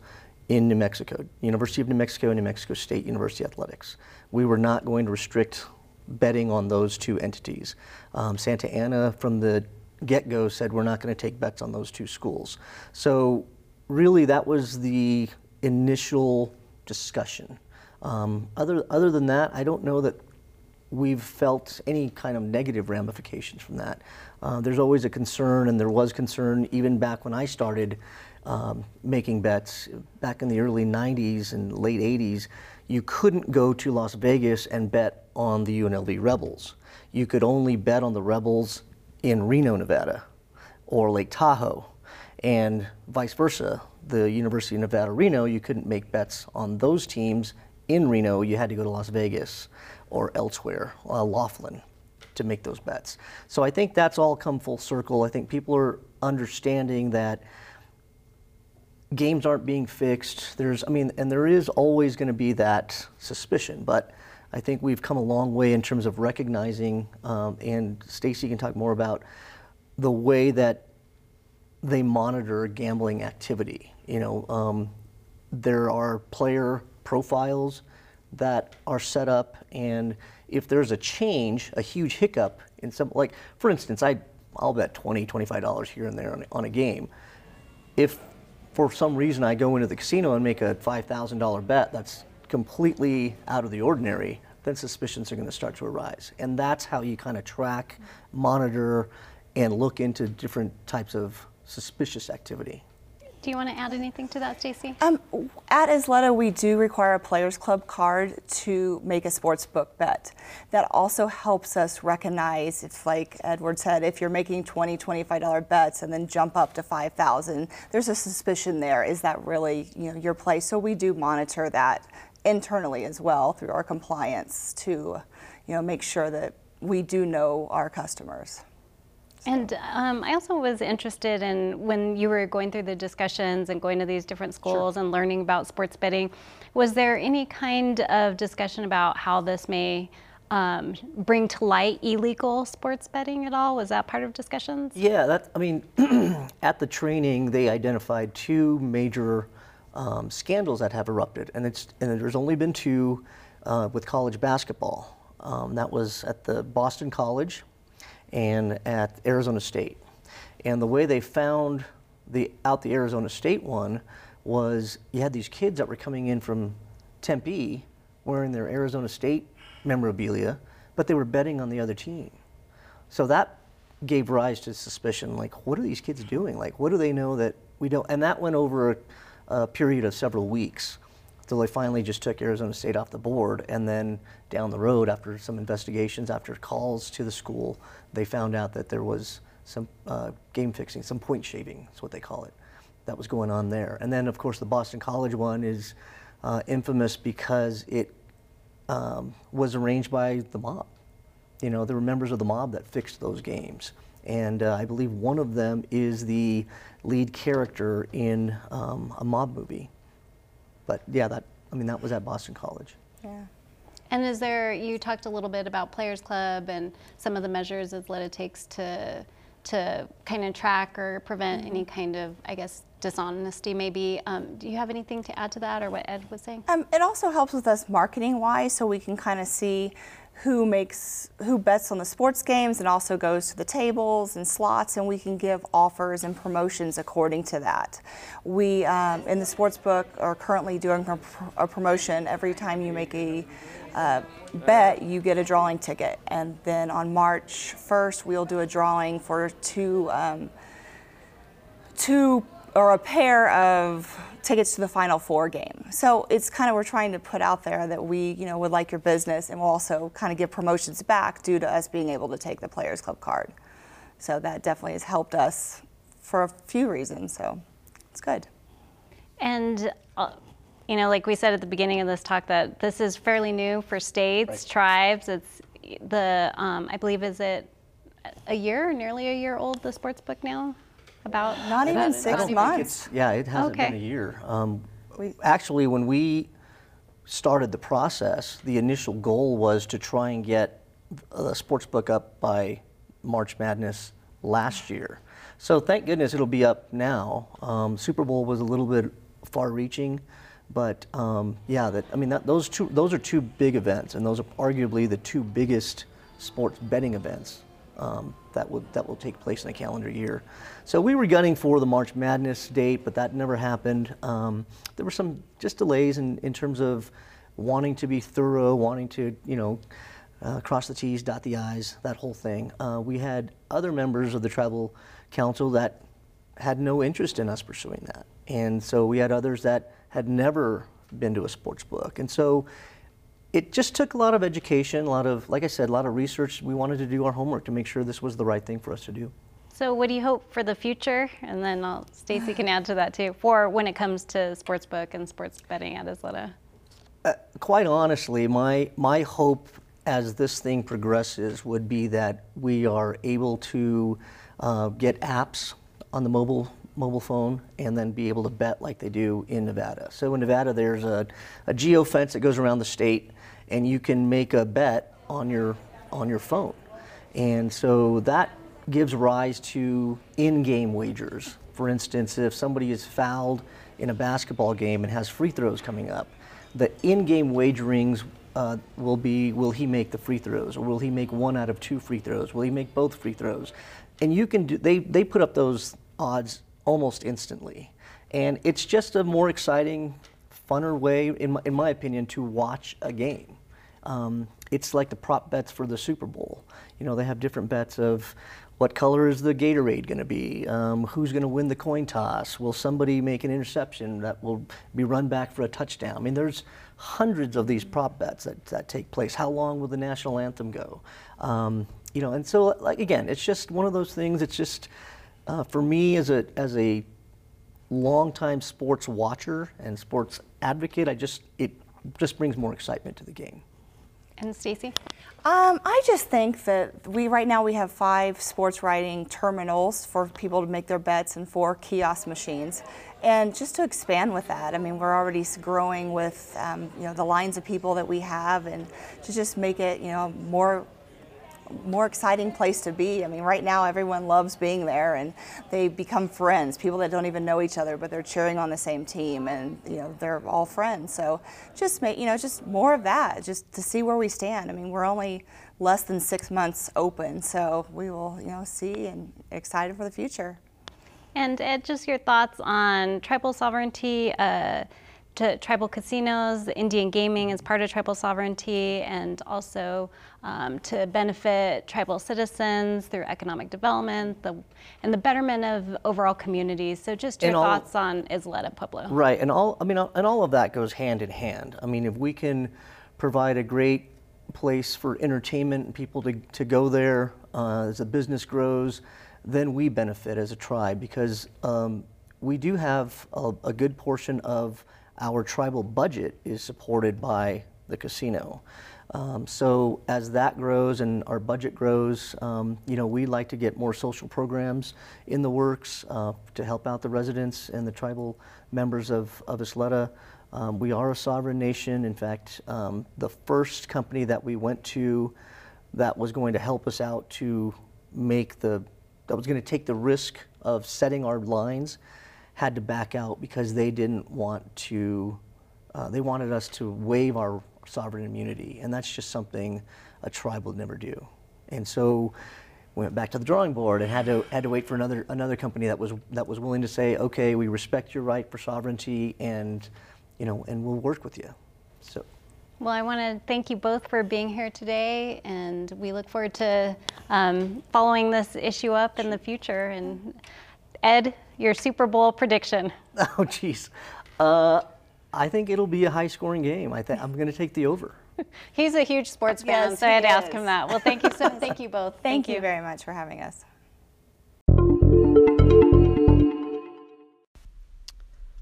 [0.49, 3.97] in New Mexico, University of New Mexico and New Mexico State University Athletics,
[4.31, 5.67] we were not going to restrict
[6.09, 7.77] betting on those two entities.
[8.15, 9.65] Um, Santa Ana, from the
[10.07, 12.59] get-go, said we're not going to take bets on those two schools.
[12.93, 13.47] So
[13.89, 15.29] really, that was the
[15.63, 16.55] initial
[16.87, 17.59] discussion.
[18.01, 20.19] Um, other, other than that, I don't know that
[20.91, 24.01] we've felt any kind of negative ramifications from that.
[24.41, 27.99] Uh, there's always a concern, and there was concern even back when I started
[28.49, 29.89] um, making bets
[30.21, 32.49] back in the early 90s and late 80s.
[32.87, 36.77] You couldn't go to Las Vegas and bet on the UNLV Rebels.
[37.13, 38.83] You could only bet on the Rebels
[39.23, 40.25] in Reno, Nevada,
[40.87, 41.85] or Lake Tahoe,
[42.43, 43.83] and vice versa.
[44.07, 47.53] The University of Nevada, Reno, you couldn't make bets on those teams
[47.89, 48.41] in Reno.
[48.41, 49.69] You had to go to Las Vegas
[50.09, 51.83] or elsewhere, uh, Laughlin,
[52.35, 53.19] to make those bets.
[53.49, 55.25] So I think that's all come full circle.
[55.25, 57.43] I think people are understanding that
[59.15, 60.59] games aren't being fixed.
[60.59, 64.13] There's, I mean, and there is always going to be that suspicion, but
[64.53, 68.59] I think we've come a long way in terms of recognizing, um, and Stacy can
[68.59, 69.23] talk more about
[69.99, 70.87] the way that
[71.83, 73.93] they monitor gambling activity.
[74.07, 74.91] You know, um,
[75.53, 77.83] there are player profiles
[78.33, 80.17] that are set up, and
[80.49, 84.19] if there's a change, a huge hiccup in some, like for instance, I
[84.57, 87.09] I'll bet 20 $25 here and there on, on a game.
[87.97, 88.19] If
[88.79, 93.35] for some reason I go into the casino and make a $5,000 bet that's completely
[93.49, 96.31] out of the ordinary, then suspicions are going to start to arise.
[96.39, 97.99] And that's how you kind of track,
[98.33, 99.09] monitor,
[99.57, 102.85] and look into different types of suspicious activity.
[103.41, 104.97] Do you want to add anything to that, Stacy?
[105.01, 105.21] Um,
[105.69, 110.33] at Isleta, we do require a Players Club card to make a sports book bet.
[110.73, 116.03] That also helps us recognize if, like Edward said, if you're making $20, $25 bets
[116.03, 119.05] and then jump up to 5000 there's a suspicion there.
[119.05, 120.59] Is that really you know, your play?
[120.59, 122.07] So we do monitor that
[122.45, 125.23] internally as well through our compliance to
[125.67, 128.63] you know, make sure that we do know our customers.
[129.47, 133.81] And um, I also was interested in when you were going through the discussions and
[133.81, 136.31] going to these different schools and learning about sports betting,
[136.75, 140.11] was there any kind of discussion about how this may
[140.51, 143.77] um, bring to light illegal sports betting at all?
[143.77, 144.93] Was that part of discussions?
[144.95, 145.85] Yeah, that, I mean,
[146.63, 149.49] at the training, they identified two major
[149.95, 153.25] um, scandals that have erupted, and, it's, and there's only been two
[153.65, 155.17] uh, with college basketball.
[155.41, 157.63] Um, that was at the Boston College
[158.33, 159.99] and at Arizona State.
[160.65, 161.85] And the way they found
[162.27, 164.01] the, out the Arizona State one
[164.45, 166.75] was you had these kids that were coming in from
[167.21, 167.85] Tempe
[168.25, 169.47] wearing their Arizona State
[169.85, 170.59] memorabilia,
[170.97, 172.31] but they were betting on the other team.
[173.09, 173.59] So that
[174.07, 176.59] gave rise to suspicion like, what are these kids doing?
[176.59, 178.07] Like, what do they know that we don't?
[178.09, 178.97] And that went over a,
[179.49, 180.99] a period of several weeks
[181.49, 183.65] until they finally just took Arizona State off the board.
[183.71, 187.81] And then down the road, after some investigations, after calls to the school,
[188.13, 192.13] they found out that there was some uh, game fixing, some point shaving, is what
[192.13, 192.53] they call it,
[193.07, 193.97] that was going on there.
[194.03, 195.95] And then, of course, the Boston College one is
[196.45, 198.13] uh, infamous because it
[198.91, 200.85] um, was arranged by the mob.
[201.63, 203.93] You know, there were members of the mob that fixed those games.
[204.25, 206.67] And uh, I believe one of them is the
[207.05, 209.89] lead character in um, a mob movie.
[210.89, 212.97] But yeah, that I mean that was at Boston College.
[213.23, 213.45] Yeah.
[214.11, 217.49] And is there, you talked a little bit about Players Club and some of the
[217.49, 219.25] measures Isleta takes to,
[219.65, 224.21] to kind of track or prevent any kind of, I guess, dishonesty maybe.
[224.27, 226.65] Um, do you have anything to add to that or what Ed was saying?
[226.69, 229.93] Um, it also helps with us marketing wise, so we can kind of see
[230.43, 234.47] who makes who bets on the sports games and also goes to the tables and
[234.47, 238.01] slots and we can give offers and promotions according to that.
[238.45, 241.05] We um, in the sports book are currently doing
[241.57, 242.29] a promotion.
[242.29, 243.45] Every time you make a
[243.95, 244.23] uh,
[244.55, 246.21] bet you get a drawing ticket.
[246.29, 250.51] And then on march 1st we'll do a drawing for two um,
[251.97, 252.47] two
[252.77, 255.85] or a pair of tickets to the Final Four game.
[255.91, 258.71] So it's kind of we're trying to put out there that we, you know, would
[258.71, 262.09] like your business, and we'll also kind of give promotions back due to us being
[262.09, 263.53] able to take the Players Club card.
[264.19, 265.83] So that definitely has helped us
[266.21, 267.35] for a few reasons.
[267.37, 267.63] So
[268.11, 268.47] it's good.
[269.41, 269.93] And.
[270.17, 270.33] Uh,
[270.89, 273.53] you know, like we said at the beginning of this talk, that this is fairly
[273.53, 274.67] new for states, right.
[274.67, 275.29] tribes.
[275.29, 275.61] It's
[276.09, 277.69] the, um, I believe, is it
[278.47, 280.75] a year, nearly a year old, the sports book now?
[281.29, 283.07] About not even six months.
[283.13, 283.91] yeah, it hasn't okay.
[283.91, 284.41] been a year.
[284.45, 284.83] Um,
[285.19, 286.49] we, actually, when we
[287.27, 290.85] started the process, the initial goal was to try and get
[291.31, 292.81] the sports book up by
[293.23, 295.21] March Madness last year.
[295.59, 297.49] So thank goodness it'll be up now.
[297.61, 299.13] Um, Super Bowl was a little bit
[299.45, 300.21] far-reaching,
[300.73, 304.25] but um, yeah, that I mean that, those two those are two big events, and
[304.25, 306.07] those are arguably the two biggest
[306.39, 307.63] sports betting events
[307.99, 310.43] um, that will that will take place in a calendar year.
[310.85, 314.13] So we were gunning for the March Madness date, but that never happened.
[314.23, 314.67] Um,
[314.97, 317.13] there were some just delays in, in terms of
[317.57, 319.79] wanting to be thorough, wanting to you know
[320.43, 322.73] uh, cross the T's, dot the I's, that whole thing.
[322.81, 324.93] Uh, we had other members of the tribal
[325.31, 326.03] council that
[326.57, 330.85] had no interest in us pursuing that, and so we had others that had never
[331.17, 332.67] been to a sports book, and so
[333.53, 336.07] it just took a lot of education, a lot of, like I said, a lot
[336.07, 336.63] of research.
[336.63, 338.93] We wanted to do our homework to make sure this was the right thing for
[338.93, 339.33] us to do.
[339.73, 341.31] So, what do you hope for the future?
[341.41, 345.29] And then Stacy can add to that too, for when it comes to sportsbook and
[345.29, 346.53] sports betting at Isleta.
[347.25, 349.69] Uh, quite honestly, my my hope
[350.05, 354.19] as this thing progresses would be that we are able to
[354.61, 355.75] uh, get apps
[356.13, 359.65] on the mobile mobile phone and then be able to bet like they do in
[359.65, 360.09] Nevada.
[360.11, 361.27] So in Nevada, there's a,
[361.69, 363.31] a geo fence that goes around the state
[363.71, 365.77] and you can make a bet on your
[366.13, 366.75] on your phone.
[367.35, 368.51] And so that
[368.91, 371.57] gives rise to in-game wagers.
[371.75, 373.63] For instance, if somebody is fouled
[373.99, 376.27] in a basketball game and has free throws coming up,
[376.75, 378.25] the in-game wagerings
[378.57, 381.69] uh, will be will he make the free throws or will he make one out
[381.69, 382.55] of two free throws?
[382.55, 383.73] Will he make both free throws?
[384.21, 387.93] And you can do they they put up those odds almost instantly.
[388.31, 390.15] And it's just a more exciting,
[390.69, 393.58] funner way, in my, in my opinion, to watch a game.
[394.09, 396.65] Um, it's like the prop bets for the Super Bowl.
[396.99, 398.35] You know, they have different bets of
[398.79, 400.67] what color is the Gatorade going to be?
[400.67, 402.59] Um, who's going to win the coin toss?
[402.59, 406.17] Will somebody make an interception that will be run back for a touchdown?
[406.17, 406.63] I mean, there's
[406.97, 409.35] hundreds of these prop bets that, that take place.
[409.35, 411.03] How long will the national anthem go?
[411.41, 414.41] Um, you know, and so, like, again, it's just one of those things.
[414.41, 414.89] It's just,
[415.47, 417.05] uh, for me as a, as a
[417.91, 421.73] longtime sports watcher and sports advocate, I just, it
[422.17, 423.63] just brings more excitement to the game.
[424.41, 424.93] And Stacy?
[425.45, 430.27] Um, I just think that we right now we have five sports writing terminals for
[430.29, 432.83] people to make their bets and four kiosk machines.
[433.23, 437.15] And just to expand with that, I mean, we're already growing with um, you know
[437.15, 438.87] the lines of people that we have, and
[439.25, 440.87] to just make it you know more
[441.85, 443.25] more exciting place to be.
[443.25, 445.35] I mean, right now everyone loves being there and
[445.71, 446.77] they become friends.
[446.77, 449.79] People that don't even know each other, but they're cheering on the same team and,
[449.89, 451.13] you know, they're all friends.
[451.13, 451.41] So
[451.77, 454.71] just make, you know, just more of that, just to see where we stand.
[454.71, 455.45] I mean, we're only
[455.81, 460.11] less than six months open, so we will, you know, see and excited for the
[460.11, 460.59] future.
[461.35, 464.85] And Ed, just your thoughts on tribal sovereignty, uh,
[465.37, 470.11] to tribal casinos, Indian gaming is part of tribal sovereignty, and also
[470.43, 474.55] um, to benefit tribal citizens through economic development the,
[475.03, 477.03] and the betterment of overall communities.
[477.03, 479.09] So, just your thoughts on Isleta Pueblo.
[479.09, 481.77] Right, and all I mean, and all of that goes hand in hand.
[481.83, 482.71] I mean, if we can
[483.19, 484.11] provide a great
[484.55, 489.03] place for entertainment and people to, to go there uh, as the business grows,
[489.45, 492.05] then we benefit as a tribe because um,
[492.41, 494.85] we do have a, a good portion of
[495.21, 498.63] our tribal budget is supported by the casino.
[499.15, 503.57] Um, so as that grows and our budget grows, um, you know, we like to
[503.57, 504.95] get more social programs
[505.27, 508.39] in the works uh, to help out the residents and the tribal
[508.71, 510.11] members of, of Isleta.
[510.53, 512.05] Um, we are a sovereign nation.
[512.05, 515.35] In fact, um, the first company that we went to
[515.95, 517.75] that was going to help us out to
[518.13, 518.83] make the,
[519.27, 521.99] that was going to take the risk of setting our lines
[522.55, 525.39] had to back out because they didn't want to,
[525.95, 529.83] uh, they wanted us to waive our sovereign immunity, and that's just something
[530.23, 531.27] a tribe would never do.
[531.69, 532.33] And so
[532.95, 535.27] we went back to the drawing board and had to had to wait for another
[535.29, 538.59] another company that was that was willing to say, okay, we respect your right for
[538.59, 539.89] sovereignty, and
[540.39, 541.55] you know, and we'll work with you.
[542.01, 542.25] So.
[542.81, 546.55] Well, I want to thank you both for being here today, and we look forward
[546.55, 546.97] to
[547.29, 549.89] um, following this issue up in the future.
[549.89, 550.33] And
[551.03, 552.93] Ed, your Super Bowl prediction.
[553.37, 553.91] Oh, geez.
[554.39, 554.83] Uh,
[555.33, 556.93] I think it'll be a high-scoring game.
[556.93, 558.15] I think I'm going to take the over.
[558.73, 560.89] He's a huge sports fan, Yes, so I had to he ask him that.
[560.89, 562.15] Well, thank you so thank you both.
[562.23, 563.65] Thank, you very much for having us.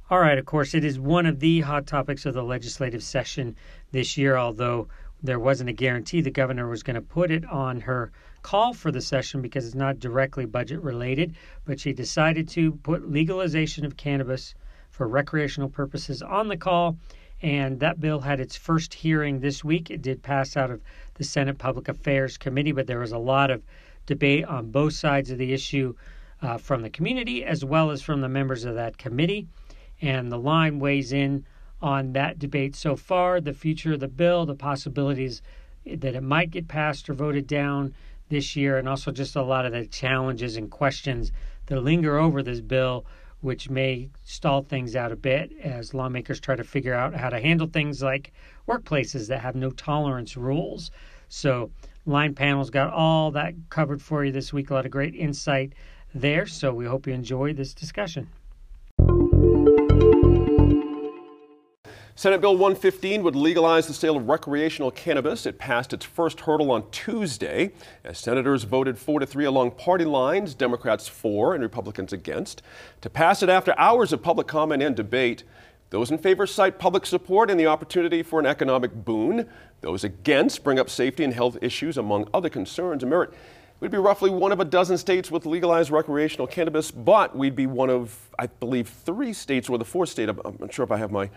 [0.09, 3.57] All right, of course, it is one of the hot topics of the legislative session
[3.91, 4.89] this year, although
[5.23, 8.93] there wasn't a guarantee the governor was going to put it on her call for
[8.93, 11.35] the session because it's not directly budget related.
[11.65, 14.55] But she decided to put legalization of cannabis
[14.97, 16.97] for recreational purposes on the call.
[17.43, 19.91] And that bill had its first hearing this week.
[19.91, 20.81] It did pass out of
[21.15, 23.63] the Senate Public Affairs Committee, but there was a lot of
[24.07, 25.95] debate on both sides of the issue
[26.41, 29.47] uh, from the community as well as from the members of that committee
[30.01, 31.45] and the line weighs in
[31.83, 35.43] on that debate so far, the future of the bill, the possibilities
[35.85, 37.95] that it might get passed or voted down
[38.29, 41.33] this year, and also just a lot of the challenges and questions
[41.67, 43.05] that linger over this bill,
[43.41, 47.41] which may stall things out a bit as lawmakers try to figure out how to
[47.41, 48.33] handle things like
[48.67, 50.91] workplaces that have no tolerance rules.
[51.29, 51.71] So,
[52.07, 54.71] line panels got all that covered for you this week.
[54.71, 55.75] A lot of great insight
[56.15, 56.47] there.
[56.47, 58.29] So, we hope you enjoy this discussion.
[62.19, 65.45] Senate Bill 115 would legalize the sale of recreational cannabis.
[65.45, 67.73] It passed its first hurdle on Tuesday
[68.05, 72.63] as senators voted 4 to 3 along party lines, Democrats for and Republicans against.
[73.03, 75.45] To pass it after hours of public comment and debate,
[75.91, 79.47] those in favor cite public support and the opportunity for an economic boon.
[79.83, 83.03] Those against bring up safety and health issues, among other concerns.
[83.03, 83.35] And Merritt,
[83.79, 87.67] we'd be roughly one of a dozen states with legalized recreational cannabis, but we'd be
[87.67, 90.31] one of, I believe, three states, or the fourth state.
[90.31, 91.29] I'm I'm not sure if I have my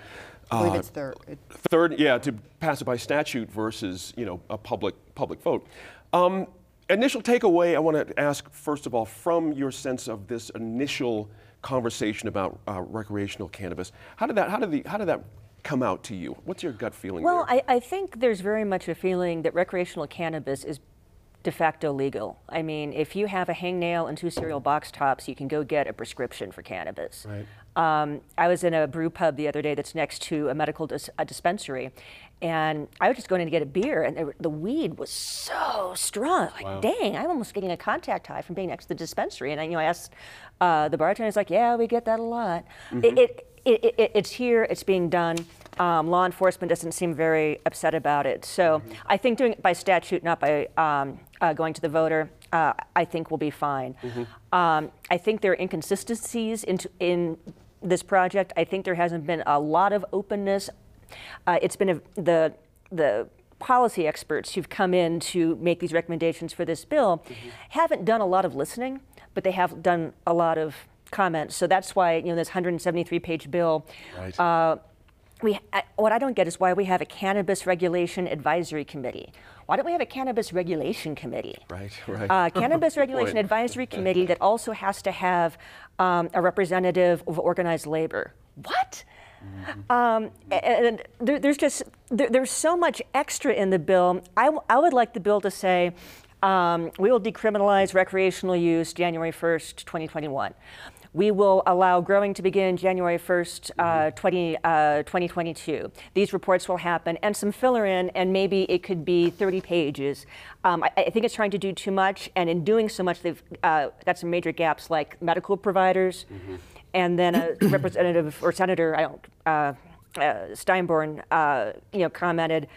[0.51, 1.15] I believe uh, it's third.
[1.27, 5.67] It- Third, yeah, to pass it by statute versus you know a public public vote.
[6.13, 6.47] Um,
[6.89, 11.29] initial takeaway, I want to ask first of all from your sense of this initial
[11.61, 13.91] conversation about uh, recreational cannabis.
[14.15, 15.23] How did that how did the how did that
[15.63, 16.35] come out to you?
[16.45, 17.23] What's your gut feeling?
[17.23, 17.61] Well, there?
[17.67, 20.79] I, I think there's very much a feeling that recreational cannabis is
[21.43, 22.39] de facto legal.
[22.49, 25.63] I mean, if you have a hangnail and two cereal box tops, you can go
[25.63, 27.25] get a prescription for cannabis.
[27.29, 27.45] Right.
[27.79, 30.85] Um, I was in a brew pub the other day that's next to a medical
[30.85, 31.91] dis- a dispensary,
[32.41, 35.93] and I was just going in to get a beer, and the weed was so
[35.95, 36.49] strong.
[36.61, 39.53] Like, dang, I'm almost getting a contact high from being next to the dispensary.
[39.53, 40.11] And I, you know, I asked
[40.59, 42.65] uh, the bartender, he's like, "Yeah, we get that a lot.
[42.91, 44.63] It, it, it, it, it's here.
[44.69, 45.37] It's being done."
[45.79, 48.43] Um, law enforcement doesn't seem very upset about it.
[48.43, 52.29] So I think doing it by statute, not by um, uh, going to the voter,
[52.51, 53.95] uh, I think will be fine.
[54.51, 57.37] Um, I think there are inconsistencies in, in
[57.81, 58.53] this project.
[58.57, 60.69] I think there hasn't been a lot of openness.
[61.47, 62.53] Uh, it's been a, the
[62.91, 63.27] the
[63.59, 67.23] policy experts who've come in to make these recommendations for this bill
[67.69, 69.01] haven't done a lot of listening,
[69.33, 70.75] but they have done a lot of
[71.11, 71.55] comments.
[71.55, 73.85] So that's why you know this 173 page bill.
[74.17, 74.39] Right.
[74.39, 74.77] Uh,
[75.41, 75.59] we,
[75.95, 79.31] what I don't get is why we have a cannabis regulation advisory committee.
[79.65, 81.57] Why don't we have a cannabis regulation committee?
[81.69, 82.29] right, right.
[82.29, 83.45] Uh, cannabis regulation point.
[83.45, 85.57] advisory committee that also has to have
[85.97, 88.33] um, a representative of organized labor.
[88.65, 89.03] What?
[89.89, 94.21] Um, and there, there's just there, there's so much extra in the bill.
[94.35, 95.93] I, w- I would like the bill to say
[96.43, 100.53] um, we will decriminalize recreational use January 1st, 2021.
[101.13, 105.91] We will allow growing to begin January 1st, uh, 20, uh, 2022.
[106.13, 110.27] These reports will happen, and some filler in, and maybe it could be 30 pages.
[110.63, 113.21] Um, I, I think it's trying to do too much, and in doing so much,
[113.23, 116.25] they've uh, got some major gaps like medical providers,
[116.93, 122.67] and then a representative or senator, I don't, uh, uh, Steinborn, uh, you know, commented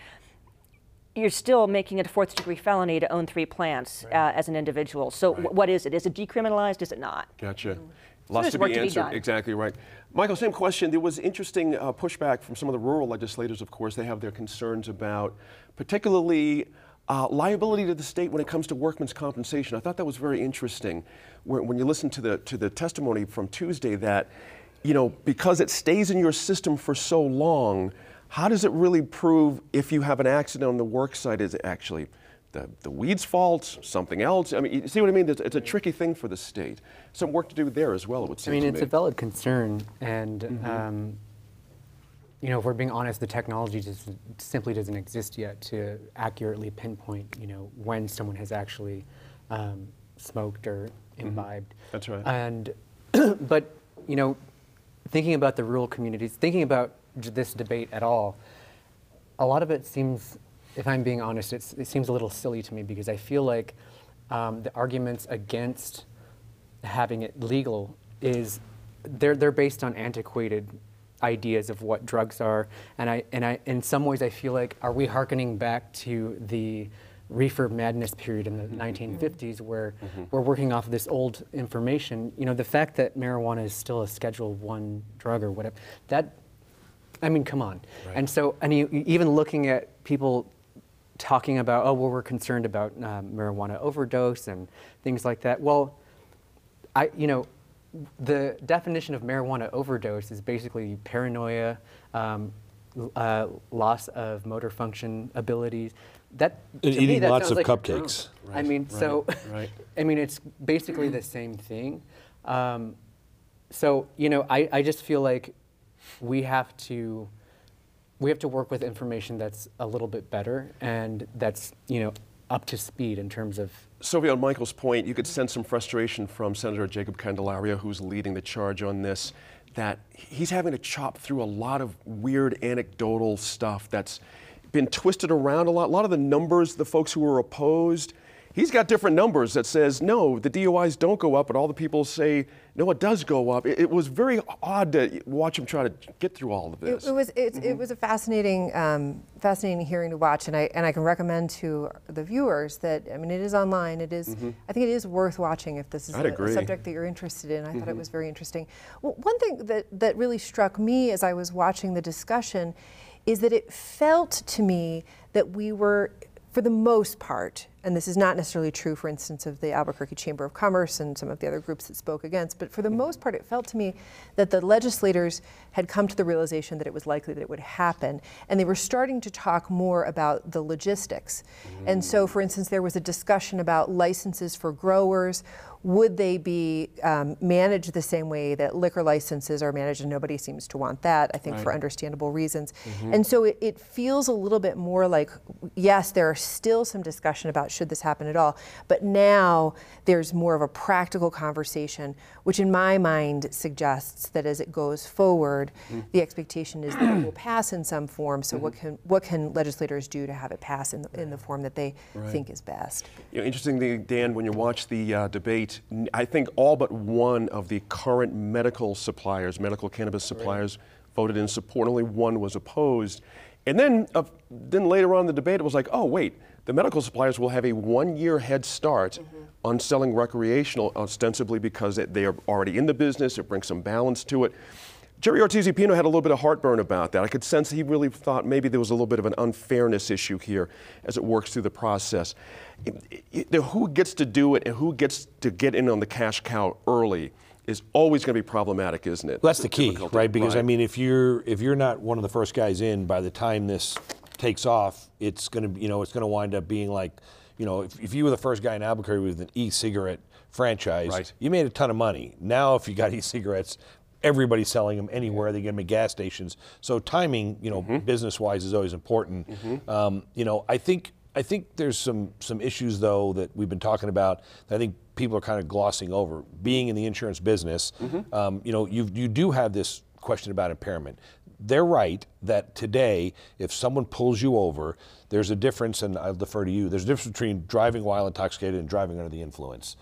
[1.15, 4.57] you're still making it a fourth degree felony to own three plants uh, as an
[4.57, 5.11] individual.
[5.11, 5.93] So wh- what is it?
[5.93, 6.81] Is it decriminalized?
[6.81, 7.29] Is it not?
[7.39, 7.77] Gotcha.
[8.29, 9.13] Lots to be to be answered.
[9.13, 9.75] exactly right.
[10.15, 10.91] Michael, same question.
[10.91, 13.95] There was interesting uh, pushback from some of the rural legislators, of course.
[13.95, 15.35] They have their concerns about
[15.77, 16.67] particularly
[17.09, 19.77] uh, liability to the state when it comes to workman's compensation.
[19.77, 21.05] I thought that was very interesting
[21.45, 24.31] when, when you listen to the, to the testimony from Tuesday that,
[24.83, 27.93] you know, because it stays in your system for so long,
[28.29, 31.55] how does it really prove if you have an accident on the work site is
[31.55, 32.07] it actually
[32.53, 34.53] the, the weed's fault, something else?
[34.53, 35.29] I mean, you see what I mean?
[35.29, 36.81] It's, it's a tricky thing for the state.
[37.13, 38.55] Some work to do there as well, it would seem.
[38.55, 38.85] I mean, it's me.
[38.85, 41.19] a valid concern, and um,
[42.43, 46.71] you know, if we're being honest, the technology just simply doesn't exist yet to accurately
[46.71, 49.05] pinpoint, you know, when someone has actually
[49.49, 49.87] um,
[50.17, 50.89] smoked or
[51.19, 51.73] imbibed.
[51.93, 52.23] That's right.
[52.27, 52.75] And,
[53.43, 53.73] but,
[54.09, 54.37] you know,
[55.09, 58.37] thinking about the rural communities, thinking about this debate at all,
[59.39, 60.37] a lot of it seems,
[60.77, 63.43] if I'm being honest, it's, it seems a little silly to me because I feel
[63.45, 63.75] like
[64.31, 66.05] um, the arguments against
[66.85, 68.61] having it legal is
[69.03, 70.69] they're, they're based on antiquated
[71.23, 72.69] ideas of what drugs are.
[72.99, 76.37] And, I, and I, in some ways, I feel like, are we hearkening back to
[76.49, 76.89] the
[77.29, 79.95] reefer madness period in the 1950s where
[80.31, 82.33] we're working off of this old information?
[82.37, 85.77] You know, the fact that marijuana is still a Schedule One drug or whatever,
[86.09, 86.35] that,
[87.23, 87.81] I mean, come on.
[88.15, 90.51] And so, and you- even looking at people
[91.23, 94.67] talking about, oh, well, we're concerned about um, marijuana overdose and
[95.05, 95.61] things like that.
[95.61, 95.95] Well,
[96.97, 97.47] I, you know,
[98.19, 101.79] the definition of marijuana overdose is basically paranoia,
[102.13, 102.53] um,
[103.15, 105.93] uh, loss of motor function abilities.
[106.39, 108.27] That And me, eating that lots of like cupcakes.
[108.53, 109.71] I mean, so right.
[109.97, 112.03] I mean, it's basically the same thing.
[112.45, 112.97] Um,
[113.71, 115.55] so you know, I, I just feel like
[116.21, 117.29] we have to
[118.23, 122.13] we have to work with information that's a little bit better and that's you know
[122.51, 123.71] up to speed in terms of
[124.03, 128.35] Sylvia, on Michael's point, you could sense some frustration from Senator Jacob Candelaria, who's leading
[128.35, 129.33] the charge on this,
[129.75, 134.19] that he's having to chop through a lot of weird anecdotal stuff that's
[134.73, 135.87] been twisted around a lot.
[135.89, 138.13] A lot of the numbers, the folks who were opposed,
[138.53, 141.75] he's got different numbers that says, no, the DUIs don't go up, but all the
[141.75, 143.67] people say, no, it does go up.
[143.67, 146.87] It, it was very odd to watch him try to get through all of It,
[146.87, 147.07] this.
[147.07, 150.87] it was it, it was a fascinating um, fascinating hearing to watch, and I and
[150.87, 154.01] I can recommend to the viewers that I mean it is online.
[154.01, 154.51] It is- mm-hmm.
[154.69, 157.51] I think it is worth watching if this is a, a subject that you're interested
[157.51, 157.65] in.
[157.65, 157.99] I thought it mm-hmm.
[157.99, 158.67] was very interesting.
[159.03, 162.75] Well, one thing that that really struck me as I was watching the discussion
[163.27, 166.11] is that it felt to me that we were
[166.53, 170.15] for the most part, and this is not necessarily true, for instance, of the Albuquerque
[170.15, 172.91] Chamber of Commerce and some of the other groups that spoke against, but for the
[172.91, 173.95] most part, it felt to me
[174.37, 177.61] that the legislators had come to the realization that it was likely that it would
[177.61, 181.43] happen, and they were starting to talk more about the logistics.
[181.87, 185.43] And so, for instance, there was a discussion about licenses for growers.
[185.83, 190.03] Would they be um, managed the same way that liquor licenses are managed?
[190.03, 192.73] And nobody seems to want that, I think, for understandable reasons.
[193.13, 195.31] And so it, it feels a little bit more like,
[195.75, 198.57] yes, there are still some discussion about should this happen at all,
[198.89, 202.15] but now there's more of a practical conversation,
[202.45, 205.73] which in my mind suggests that as it goes forward,
[206.13, 208.43] the expectation is that it will pass in some form.
[208.43, 211.39] So what can what can legislators do to have it pass in the, in the
[211.39, 211.95] form that they
[212.29, 213.09] think is best?
[213.33, 215.81] You know, interestingly, Dan, when you watch the uh, debate,
[216.13, 220.79] I think all but one of the current medical suppliers, medical cannabis suppliers,
[221.15, 221.89] voted in support.
[221.89, 223.23] Only one was opposed.
[223.67, 226.73] And then, uh, then later on in the debate, it was like, oh wait, the
[226.73, 229.43] medical suppliers will have a one-year head start mm-hmm.
[229.65, 233.39] on selling recreational, ostensibly because they- they are already in the business.
[233.39, 234.53] It brings some balance to it.
[235.21, 237.23] Jerry Ortiz Pino had a little bit of heartburn about that.
[237.23, 240.11] I could sense he really thought maybe there was a little bit of an unfairness
[240.11, 240.69] issue here
[241.05, 242.35] as it works through the process.
[242.85, 246.01] It- it- the who gets to do it and who gets to get in on
[246.01, 247.33] the cash cow early
[247.69, 249.41] is always going to be problematic, isn't it?
[249.41, 250.17] Well, that's the key, difficulty.
[250.17, 250.33] right?
[250.33, 253.21] Because I mean, if you're if you're not one of the first guys in, by
[253.21, 253.97] the time this
[254.43, 257.13] takes off, it's gonna you know it's gonna wind up being like,
[257.59, 260.19] you know, if, if you were the first guy in Albuquerque with an e-cigarette
[260.51, 261.33] franchise, Right.
[261.39, 262.35] you made a ton of money.
[262.41, 263.79] Now, if you got e-cigarettes,
[264.23, 265.53] everybody's selling them anywhere.
[265.53, 266.57] They get them at gas stations.
[266.81, 269.49] So timing, you know, business-wise, is always important.
[269.89, 273.79] Um, you know, I think I think there's some some issues though that we've been
[273.81, 276.43] talking about that I think people are kind of glossing over.
[276.63, 277.93] Being in the insurance business,
[278.33, 281.19] um, you know, you you do have this question about impairment.
[281.65, 284.97] They're right that today, if someone pulls you over,
[285.29, 286.89] there's a difference, and I'll defer to you.
[286.89, 289.97] There's a difference between driving while intoxicated and driving under the influence.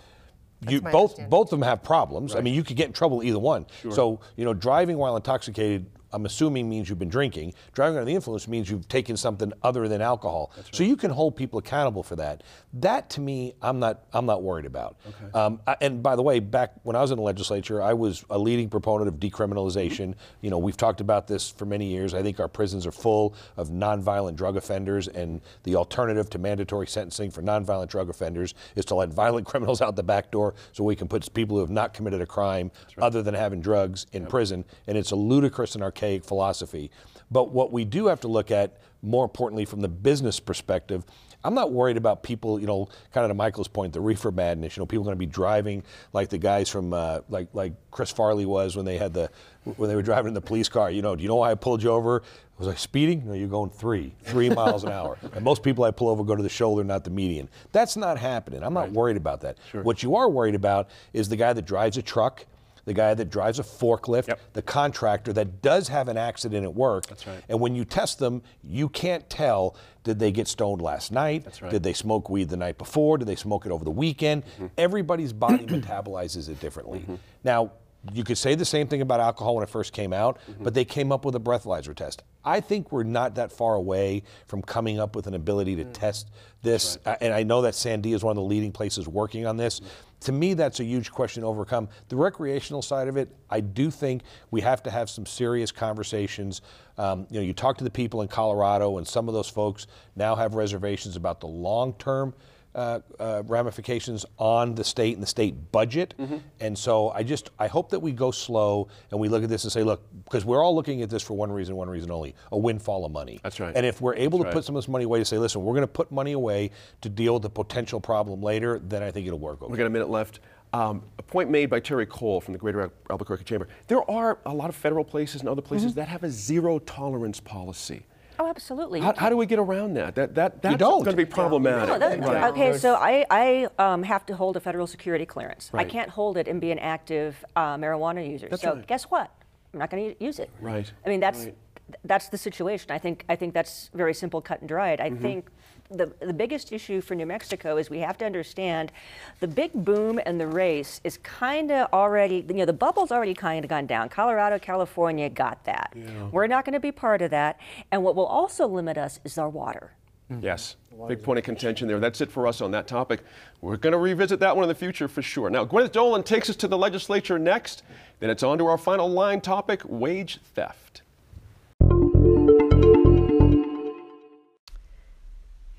[0.68, 2.34] You both both of them have problems.
[2.34, 3.66] I mean, you could get in trouble either one.
[3.94, 7.54] So you know, driving while intoxicated, I'm assuming means you've been drinking.
[7.72, 10.52] Driving under the influence means you've taken something other than alcohol.
[10.72, 12.42] So you can hold people accountable for that.
[12.74, 14.96] That to me, I'm not I'm not worried about.
[15.34, 18.24] Um, I- and by the way, back when I was in the legislature, I was
[18.30, 20.14] a leading proponent of decriminalization.
[20.40, 22.14] You know, we've talked about this for many years.
[22.14, 26.86] I think our prisons are full of nonviolent drug offenders, and the alternative to mandatory
[26.86, 30.84] sentencing for nonviolent drug offenders is to let violent criminals out the back door so
[30.84, 34.26] we can put people who have not committed a crime other than having drugs in
[34.26, 34.64] prison.
[34.86, 36.90] And it's a ludicrous and archaic philosophy.
[37.30, 41.04] But what we do have to look at more importantly, from the business perspective,
[41.42, 44.76] I'm not worried about people, you know, kind of to Michael's point, the reefer madness.
[44.76, 45.82] You know, people are going to be driving
[46.12, 49.30] like the guys from, uh, like like Chris Farley was when they had the,
[49.76, 50.90] when they were driving in the police car.
[50.90, 52.22] You know, do you know why I pulled you over?
[52.58, 53.26] Was I speeding?
[53.26, 55.16] No, you're going three, three miles an hour.
[55.32, 57.48] And most people I pull over go to the shoulder, not the median.
[57.72, 58.62] That's not happening.
[58.62, 58.92] I'm not right.
[58.92, 59.56] worried about that.
[59.70, 59.82] Sure.
[59.82, 62.44] What you are worried about is the guy that drives a truck
[62.90, 64.40] the guy that drives a forklift, yep.
[64.52, 67.06] the contractor that does have an accident at work.
[67.06, 67.40] That's right.
[67.48, 71.44] And when you test them, you can't tell did they get stoned last night?
[71.44, 71.70] That's right.
[71.70, 73.16] Did they smoke weed the night before?
[73.16, 74.44] Did they smoke it over the weekend?
[74.44, 74.66] Mm-hmm.
[74.76, 77.00] Everybody's body metabolizes it differently.
[77.00, 77.14] Mm-hmm.
[77.44, 77.72] Now,
[78.12, 80.64] you could say the same thing about alcohol when it first came out, mm-hmm.
[80.64, 82.22] but they came up with a breathalyzer test.
[82.44, 85.92] I think we're not that far away from coming up with an ability to mm.
[85.92, 86.30] test
[86.62, 86.96] this.
[87.04, 87.18] Right.
[87.20, 89.80] and I know that Sandia is one of the leading places working on this.
[89.80, 89.88] Mm-hmm.
[90.20, 91.88] To me, that's a huge question to overcome.
[92.08, 96.62] The recreational side of it, I do think we have to have some serious conversations.
[96.98, 99.86] Um, you know, you talk to the people in Colorado, and some of those folks
[100.16, 102.34] now have reservations about the long term
[102.74, 106.14] uh, uh, ramifications on the state and the state budget.
[106.18, 106.36] Mm-hmm.
[106.60, 109.64] And so I just I hope that we go slow and we look at this
[109.64, 112.34] and say, look, because we're all looking at this for one reason, one reason only,
[112.52, 113.40] a windfall of money.
[113.42, 113.74] That's right.
[113.74, 114.54] And if we're able That's to right.
[114.54, 116.70] put some of this money away to say, listen, we're going to put money away
[117.00, 119.62] to deal with the potential problem later, then I think it'll work.
[119.62, 119.72] Okay.
[119.72, 120.40] We got a minute left.
[120.72, 123.66] Um, a point made by Terry Cole from the Greater Albuquerque Chamber.
[123.88, 126.00] There are a lot of federal places and other places mm-hmm.
[126.00, 128.06] that have a zero tolerance policy.
[128.40, 129.00] Oh, absolutely.
[129.00, 130.14] How, how, do we get around that?
[130.14, 131.88] That that that's going to be problematic.
[131.90, 132.50] No, that, right.
[132.50, 135.68] Okay, so I, I um, have to hold a federal security clearance.
[135.74, 135.86] Right.
[135.86, 138.48] I can't hold it and be an active uh, marijuana user.
[138.48, 138.86] That's so right.
[138.86, 139.30] guess what?
[139.74, 140.48] I'm not going to use it.
[140.58, 140.90] Right.
[141.04, 141.56] I mean, that's right.
[142.04, 142.90] that's the situation.
[142.90, 145.02] I think I think that's very simple, cut and dried.
[145.02, 145.22] I mm-hmm.
[145.22, 145.50] think
[145.90, 148.92] the, the biggest issue for New Mexico is we have to understand
[149.40, 153.34] the big boom and the race is kind of already, you know, the bubble's already
[153.34, 154.08] kind of gone down.
[154.08, 155.92] Colorado, California got that.
[155.94, 156.28] Yeah.
[156.30, 157.58] We're not going to be part of that.
[157.90, 159.92] And what will also limit us is our water.
[160.30, 160.44] Mm-hmm.
[160.44, 160.76] Yes,
[161.08, 161.98] big point of contention there.
[161.98, 163.22] That's it for us on that topic.
[163.60, 165.50] We're going to revisit that one in the future for sure.
[165.50, 167.82] Now, Gwyneth Doland takes us to the legislature next.
[168.20, 171.02] Then it's on to our final line topic wage theft.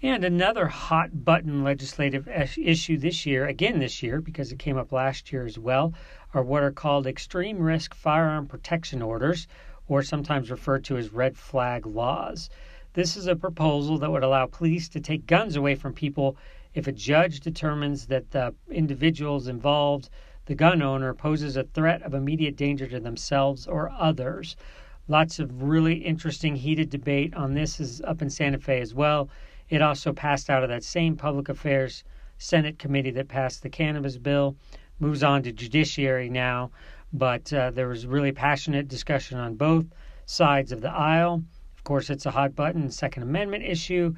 [0.04, 4.92] And another hot button legislative issue this year, again this year, because it came up
[4.92, 5.94] last year as well,
[6.34, 9.48] are what are called extreme risk firearm protection orders,
[9.88, 12.50] or sometimes referred to as red flag laws.
[12.94, 16.36] This is a proposal that would allow police to take guns away from people
[16.74, 20.10] if a judge determines that the individuals involved,
[20.48, 24.56] the gun owner, poses a threat of immediate danger to themselves or others.
[25.08, 29.30] Lots of really interesting, heated debate on this is up in Santa Fe as well.
[29.72, 32.04] It also passed out of that same Public Affairs
[32.38, 34.58] Senate committee that passed the cannabis bill,
[35.00, 36.72] moves on to judiciary now.
[37.14, 39.86] But uh, there was really passionate discussion on both
[40.26, 41.42] sides of the aisle.
[41.78, 44.14] Of course, it's a hot button Second Amendment issue.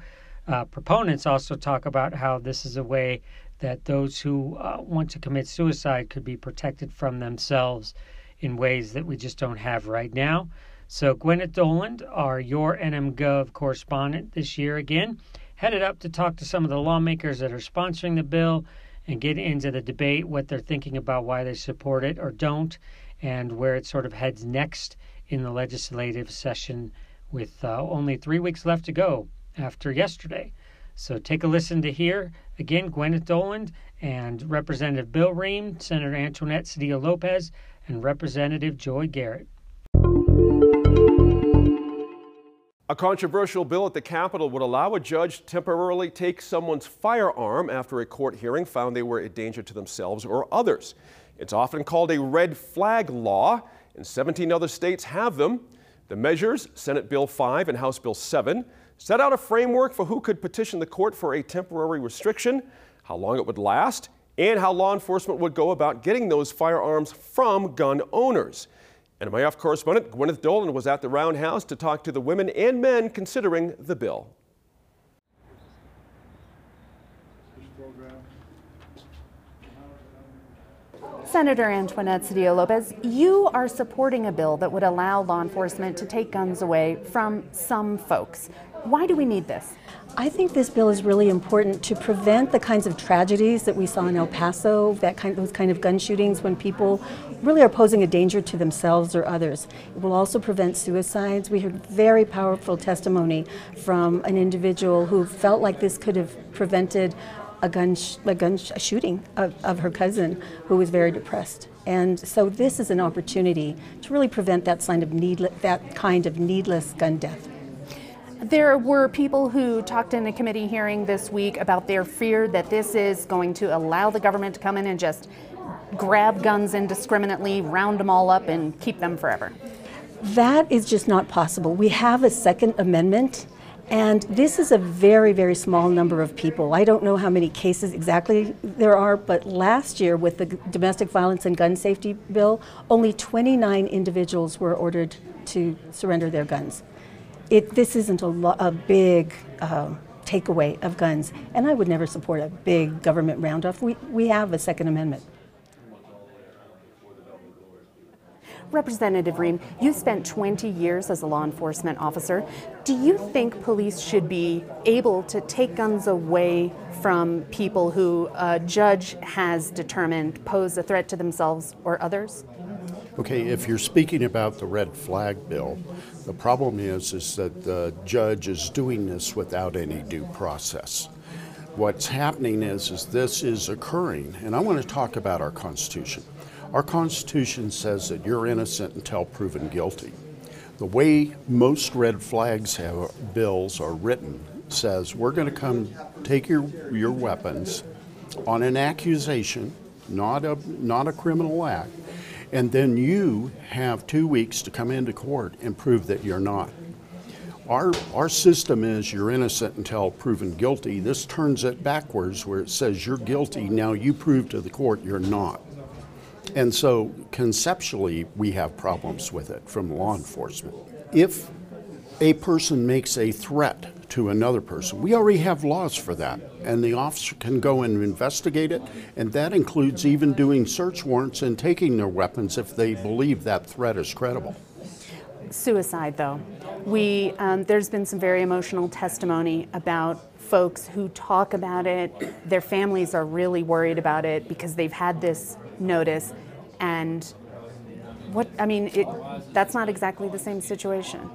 [0.48, 3.22] Uh, proponents also talk about how this is a way
[3.60, 7.94] that those who uh, want to commit suicide could be protected from themselves
[8.40, 10.48] in ways that we just don't have right now.
[10.88, 15.18] So, Gwyneth Doland, our Your NMGov correspondent this year again,
[15.64, 18.66] headed up to talk to some of the lawmakers that are sponsoring the bill
[19.06, 22.76] and get into the debate, what they're thinking about why they support it or don't,
[23.22, 24.94] and where it sort of heads next
[25.28, 26.92] in the legislative session
[27.32, 30.52] with uh, only three weeks left to go after yesterday.
[30.96, 36.66] So take a listen to hear again Gwyneth Doland and Representative Bill Rehm, Senator Antoinette
[36.66, 37.52] Sedillo Lopez,
[37.88, 39.46] and Representative Joy Garratt.
[42.86, 47.70] A controversial bill at the Capitol would allow a judge to temporarily take someone's firearm
[47.70, 50.94] after a court hearing found they were a danger to themselves or others.
[51.38, 53.62] It's often called a red flag law,
[53.96, 55.60] and 17 other states have them.
[56.08, 58.66] The measures, Senate Bill 5 and House Bill 7,
[58.98, 62.62] set out a framework for who could petition the court for a temporary restriction,
[63.04, 67.10] how long it would last, and how law enforcement would go about getting those firearms
[67.10, 68.68] from gun owners.
[69.24, 73.08] NMiF correspondent Gwyneth Doland was at the Roundhouse to talk to the women and men
[73.08, 74.28] considering the bill.
[81.24, 86.06] Senator Antoinette Sedillo Lopez, you are supporting a bill that would allow law enforcement to
[86.06, 88.50] take guns away from some folks.
[88.84, 89.76] Why do we need this?
[90.18, 93.86] I think this bill is really important to prevent the kinds of tragedies that we
[93.86, 97.02] saw in El Paso, that kind, those kind of gun shootings when people
[97.42, 99.66] really are posing a danger to themselves or others.
[99.96, 101.48] It will also prevent suicides.
[101.48, 103.46] We heard very powerful testimony
[103.82, 107.14] from an individual who felt like this could have prevented
[107.62, 111.68] a gun, a gun a shooting of, of her cousin who was very depressed.
[111.86, 116.26] And so this is an opportunity to really prevent that, sign of needle- that kind
[116.26, 117.48] of needless gun death.
[118.40, 122.68] There were people who talked in a committee hearing this week about their fear that
[122.68, 125.28] this is going to allow the government to come in and just
[125.96, 129.52] grab guns indiscriminately, round them all up, and keep them forever.
[130.20, 131.74] That is just not possible.
[131.74, 133.46] We have a Second Amendment,
[133.88, 136.74] and this is a very, very small number of people.
[136.74, 141.08] I don't know how many cases exactly there are, but last year with the Domestic
[141.08, 142.60] Violence and Gun Safety Bill,
[142.90, 145.16] only 29 individuals were ordered
[145.46, 146.82] to surrender their guns.
[147.50, 152.06] It, this isn't a, lo- a big um, takeaway of guns, and I would never
[152.06, 153.82] support a big government roundoff.
[153.82, 155.22] We, we have a Second Amendment.
[158.70, 162.44] Representative Rehm, you spent 20 years as a law enforcement officer.
[162.82, 168.58] Do you think police should be able to take guns away from people who a
[168.58, 172.44] judge has determined pose a threat to themselves or others?
[173.16, 175.78] Okay, if you're speaking about the red flag bill,
[176.26, 181.08] the problem is is that the judge is doing this without any due process.
[181.76, 186.24] What's happening is is this is occurring, and I want to talk about our Constitution.
[186.72, 190.12] Our Constitution says that you're innocent until proven guilty.
[190.78, 195.88] The way most red flags have, bills are written says we're going to come
[196.24, 197.84] take your, your weapons
[198.44, 199.72] on an accusation,
[200.08, 201.90] not a, not a criminal act,
[202.54, 206.70] and then you have two weeks to come into court and prove that you're not.
[207.68, 211.00] Our, our system is you're innocent until proven guilty.
[211.00, 215.02] This turns it backwards where it says you're guilty, now you prove to the court
[215.02, 215.60] you're not.
[216.54, 220.76] And so conceptually, we have problems with it from law enforcement.
[221.12, 221.50] If
[222.20, 226.84] a person makes a threat to another person, we already have laws for that, and
[226.84, 228.80] the officer can go and investigate it,
[229.16, 233.66] and that includes even doing search warrants and taking their weapons if they believe that
[233.66, 234.54] threat is credible.
[235.50, 236.40] Suicide, though.
[236.84, 242.48] We, um, there's been some very emotional testimony about folks who talk about it.
[242.48, 246.32] Their families are really worried about it because they've had this notice.
[246.78, 247.24] And
[248.30, 249.08] what, I mean, it,
[249.52, 251.28] that's not exactly the same situation.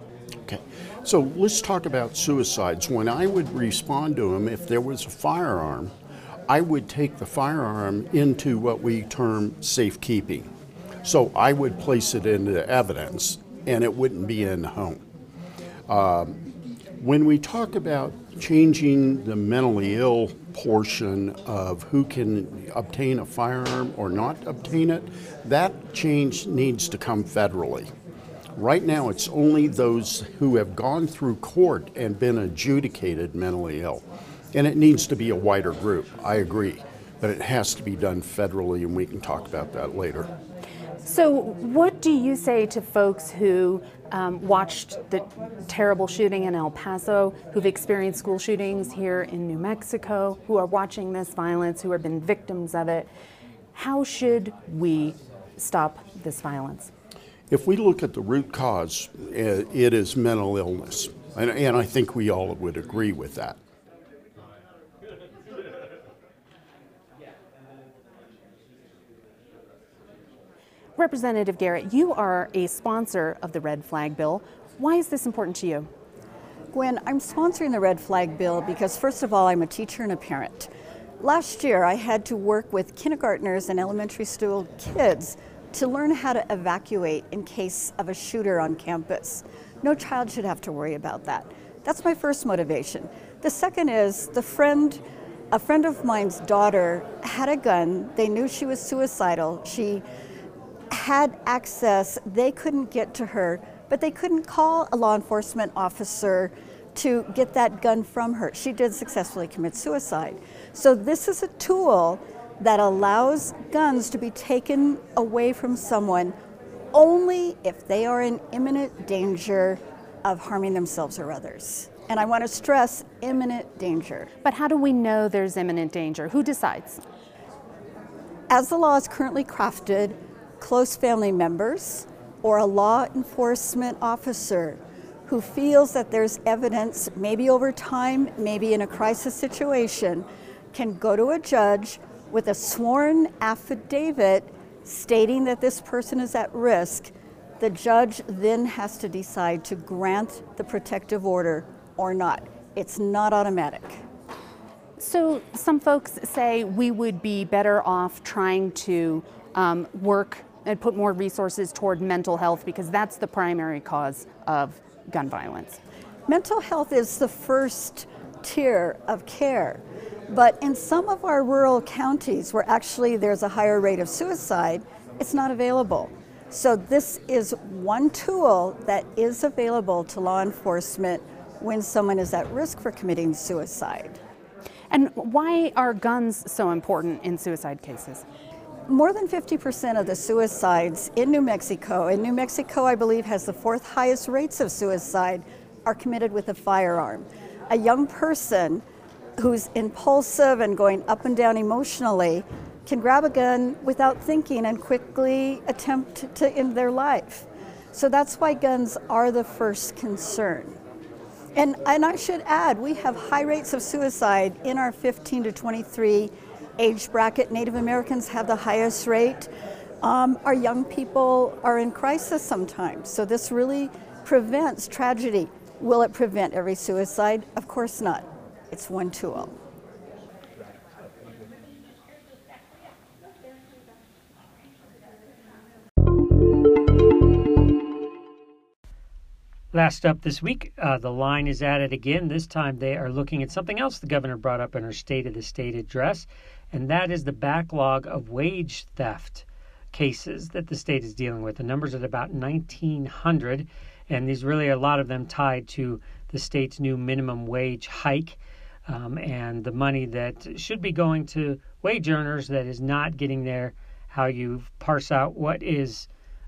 [0.52, 0.62] Okay,
[1.04, 2.89] so let's talk about suicides.
[2.89, 5.91] When I would respond to them, if there was a firearm,
[6.47, 10.52] I would take the firearm into what we term safekeeping.
[11.04, 13.38] So I would place it into evidence
[13.68, 15.00] and it wouldn't be in the home.
[15.88, 16.34] Um,
[17.00, 23.93] when we talk about changing the mentally ill portion of who can obtain a firearm
[23.97, 25.04] or not obtain it,
[25.47, 27.88] that change needs to come federally.
[28.58, 34.04] Right now, it's only those who have gone through court and been adjudicated mentally ill.
[34.54, 36.82] And it needs to be a wider group, I agree.
[37.22, 40.28] But it has to be done federally, and we can talk about that later.
[41.04, 43.82] So, what do you say to folks who
[44.12, 45.24] um, watched the
[45.68, 50.66] terrible shooting in El Paso, who've experienced school shootings here in New Mexico, who are
[50.66, 53.08] watching this violence, who have been victims of it?
[53.74, 55.14] How should we
[55.58, 56.91] stop this violence?
[57.50, 61.10] If we look at the root cause, eh, it is mental illness.
[61.36, 63.58] And, and I think we all would agree with that.
[70.95, 74.43] Representative Garratt, you are a sponsor of the Red Flag Bill.
[74.80, 75.88] Why is this important to you?
[76.74, 80.12] Gwen, I'm sponsoring the Red Flag Bill because, first of all, I'm a teacher and
[80.12, 80.70] a parent.
[81.22, 85.38] Last year, I had to work with kindergartners and elementary school kids
[85.74, 89.43] to learn how to evacuate in case of a shooter on campus.
[89.84, 91.45] No child should have to worry about that.
[91.84, 93.07] That's my first motivation.
[93.41, 94.99] The second is the friend,
[95.51, 98.09] a friend of mine's daughter had a gun.
[98.15, 99.63] They knew she was suicidal.
[99.63, 100.01] She
[100.91, 106.51] had access, they couldn't get to her, but they couldn't call a law enforcement officer
[106.95, 108.51] to get that gun from her.
[108.53, 110.38] She did successfully commit suicide.
[110.74, 112.20] So, this is a tool
[112.62, 116.34] that allows guns to be taken away from someone
[116.93, 119.80] only if they are in imminent danger
[120.26, 121.89] of harming themselves or others.
[122.10, 124.28] And I want to stress imminent danger.
[124.43, 126.28] But how do we know there's imminent danger?
[126.28, 127.01] Who decides?
[128.49, 130.16] As the law is currently crafted,
[130.60, 132.07] close family members
[132.41, 134.78] or a law enforcement officer
[135.28, 140.26] who feels that there's evidence, maybe over time, maybe in a crisis situation,
[140.74, 141.99] can go to a judge
[142.32, 144.43] with a sworn affidavit
[144.84, 147.11] stating that this person is at risk.
[147.59, 151.65] The judge then has to decide to grant the protective order
[151.97, 152.47] or not.
[152.75, 153.84] It's not automatic.
[154.97, 159.23] So, some folks say we would be better off trying to
[159.55, 164.80] um, work and put more resources toward mental health because that's the primary cause of
[165.09, 165.80] gun violence.
[166.27, 168.07] mental health is the first
[168.43, 169.82] tier of care.
[170.36, 174.84] But in some of our rural counties where actually there's a higher rate of suicide,
[175.19, 176.09] it's not available.
[176.49, 181.21] So this is one tool that is available to law enforcement
[181.59, 184.19] when someone is at risk for committing suicide.
[184.91, 188.25] And why are guns so important in suicide cases?
[188.88, 193.45] More than 50% of the suicides in New Mexico, and New Mexico, I believe, has
[193.45, 195.43] the fourth highest rates of suicide,
[195.86, 197.25] are committed with a firearm.
[197.69, 198.82] A young person
[199.40, 202.44] who's impulsive and going up and down emotionally
[202.86, 207.46] can grab a gun without thinking and quickly attempt to end their life.
[207.92, 210.76] So that's why guns are the first concern.
[211.56, 215.52] And, and I should add, we have high rates of suicide in our 15 to
[215.52, 216.30] 23
[216.78, 217.52] age bracket.
[217.52, 219.50] Native Americans have the highest rate.
[220.02, 223.10] Um, our young people are in crisis sometimes.
[223.10, 223.90] So this really
[224.24, 225.50] prevents tragedy.
[225.82, 227.46] Will it prevent every suicide?
[227.56, 228.24] Of course not.
[228.72, 229.49] It's one tool.
[239.72, 242.28] Last up this week, uh, the line is at it again.
[242.28, 245.28] This time they are looking at something else the governor brought up in her State
[245.28, 246.26] of the State address,
[246.74, 249.45] and that is the backlog of wage theft
[249.91, 251.57] cases that the state is dealing with.
[251.57, 253.67] The number's at about 1,900,
[254.09, 255.99] and these really a lot of them tied to
[256.30, 258.38] the state's new minimum wage hike
[258.90, 263.44] um, and the money that should be going to wage earners that is not getting
[263.44, 263.74] there.
[264.08, 266.08] How you parse out what is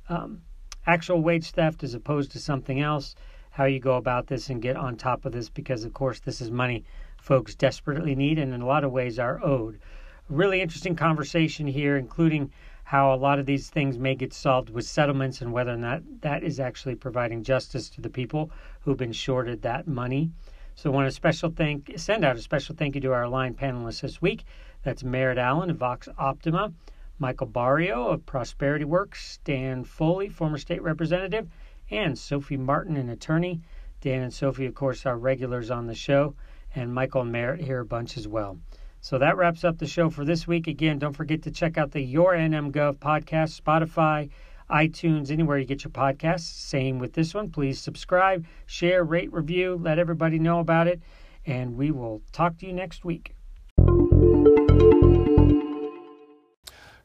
[0.09, 0.41] um,
[0.87, 3.15] actual wage theft as opposed to something else,
[3.51, 6.41] how you go about this and get on top of this because, of course, this
[6.41, 6.83] is money
[7.21, 9.79] folks desperately need and in a lot of ways are owed.
[10.27, 12.51] Really interesting conversation here, including
[12.83, 16.01] how a lot of these things may get solved with settlements and whether or not
[16.21, 18.49] that is actually providing justice to the people
[18.81, 20.31] who've been shorted that money.
[20.75, 23.53] So I want to special thank send out a special thank you to our line
[23.53, 24.45] panelists this week.
[24.83, 26.73] That's Merritt Allen of Vox Optima,
[27.19, 31.49] Michael Barrio of Prosperity Works, Dan Foley, former state representative,
[31.91, 33.61] and Sophie Martin, an attorney.
[33.99, 36.33] Dan and Sophie, of course, are regulars on the show,
[36.73, 38.57] and Michael and Merritt here a bunch as well.
[39.01, 40.67] So that wraps up the show for this week.
[40.67, 44.29] Again, don't forget to check out the Your NM Gov podcast, Spotify,
[44.71, 46.41] iTunes, anywhere you get your podcasts.
[46.41, 47.49] Same with this one.
[47.49, 51.01] Please subscribe, share, rate, review, let everybody know about it,
[51.45, 53.35] and we will talk to you next week.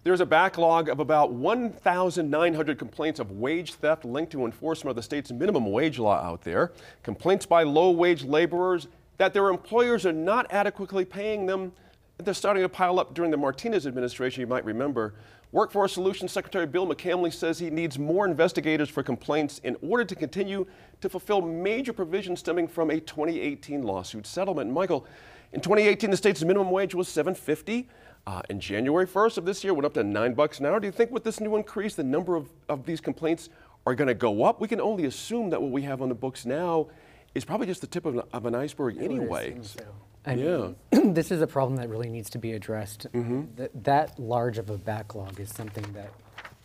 [0.06, 5.02] There's a backlog of about 1,900 complaints of wage theft linked to enforcement of the
[5.02, 6.70] state's minimum wage law out there.
[7.02, 8.86] Complaints by low wage laborers
[9.16, 11.72] that their employers are not adequately paying them.
[12.18, 15.14] They're starting to pile up during the Martinez administration, you might remember.
[15.53, 20.14] Workforce Solutions Secretary Bill McCamley says he needs more investigators for complaints in order to
[20.14, 20.66] continue
[21.01, 24.70] to fulfill major provisions stemming from a 2018 lawsuit settlement.
[24.72, 25.07] Michael,
[25.53, 27.88] in 2018, the state's minimum wage was 750.
[28.26, 30.80] Uh, in January 1st of this year, went up to nine bucks an hour.
[30.80, 33.49] Do you think with this new increase, the number of, of these complaints
[33.86, 34.61] are going to go up?
[34.61, 36.88] We can only assume that what we have on the books now
[37.36, 39.57] is probably just the tip of an, of an iceberg anyway.
[39.62, 39.84] So.
[40.26, 41.00] I mean, yeah.
[41.04, 43.06] this is a problem that really needs to be addressed.
[43.12, 43.42] Mm-hmm.
[43.56, 46.12] That, that large of a backlog is something that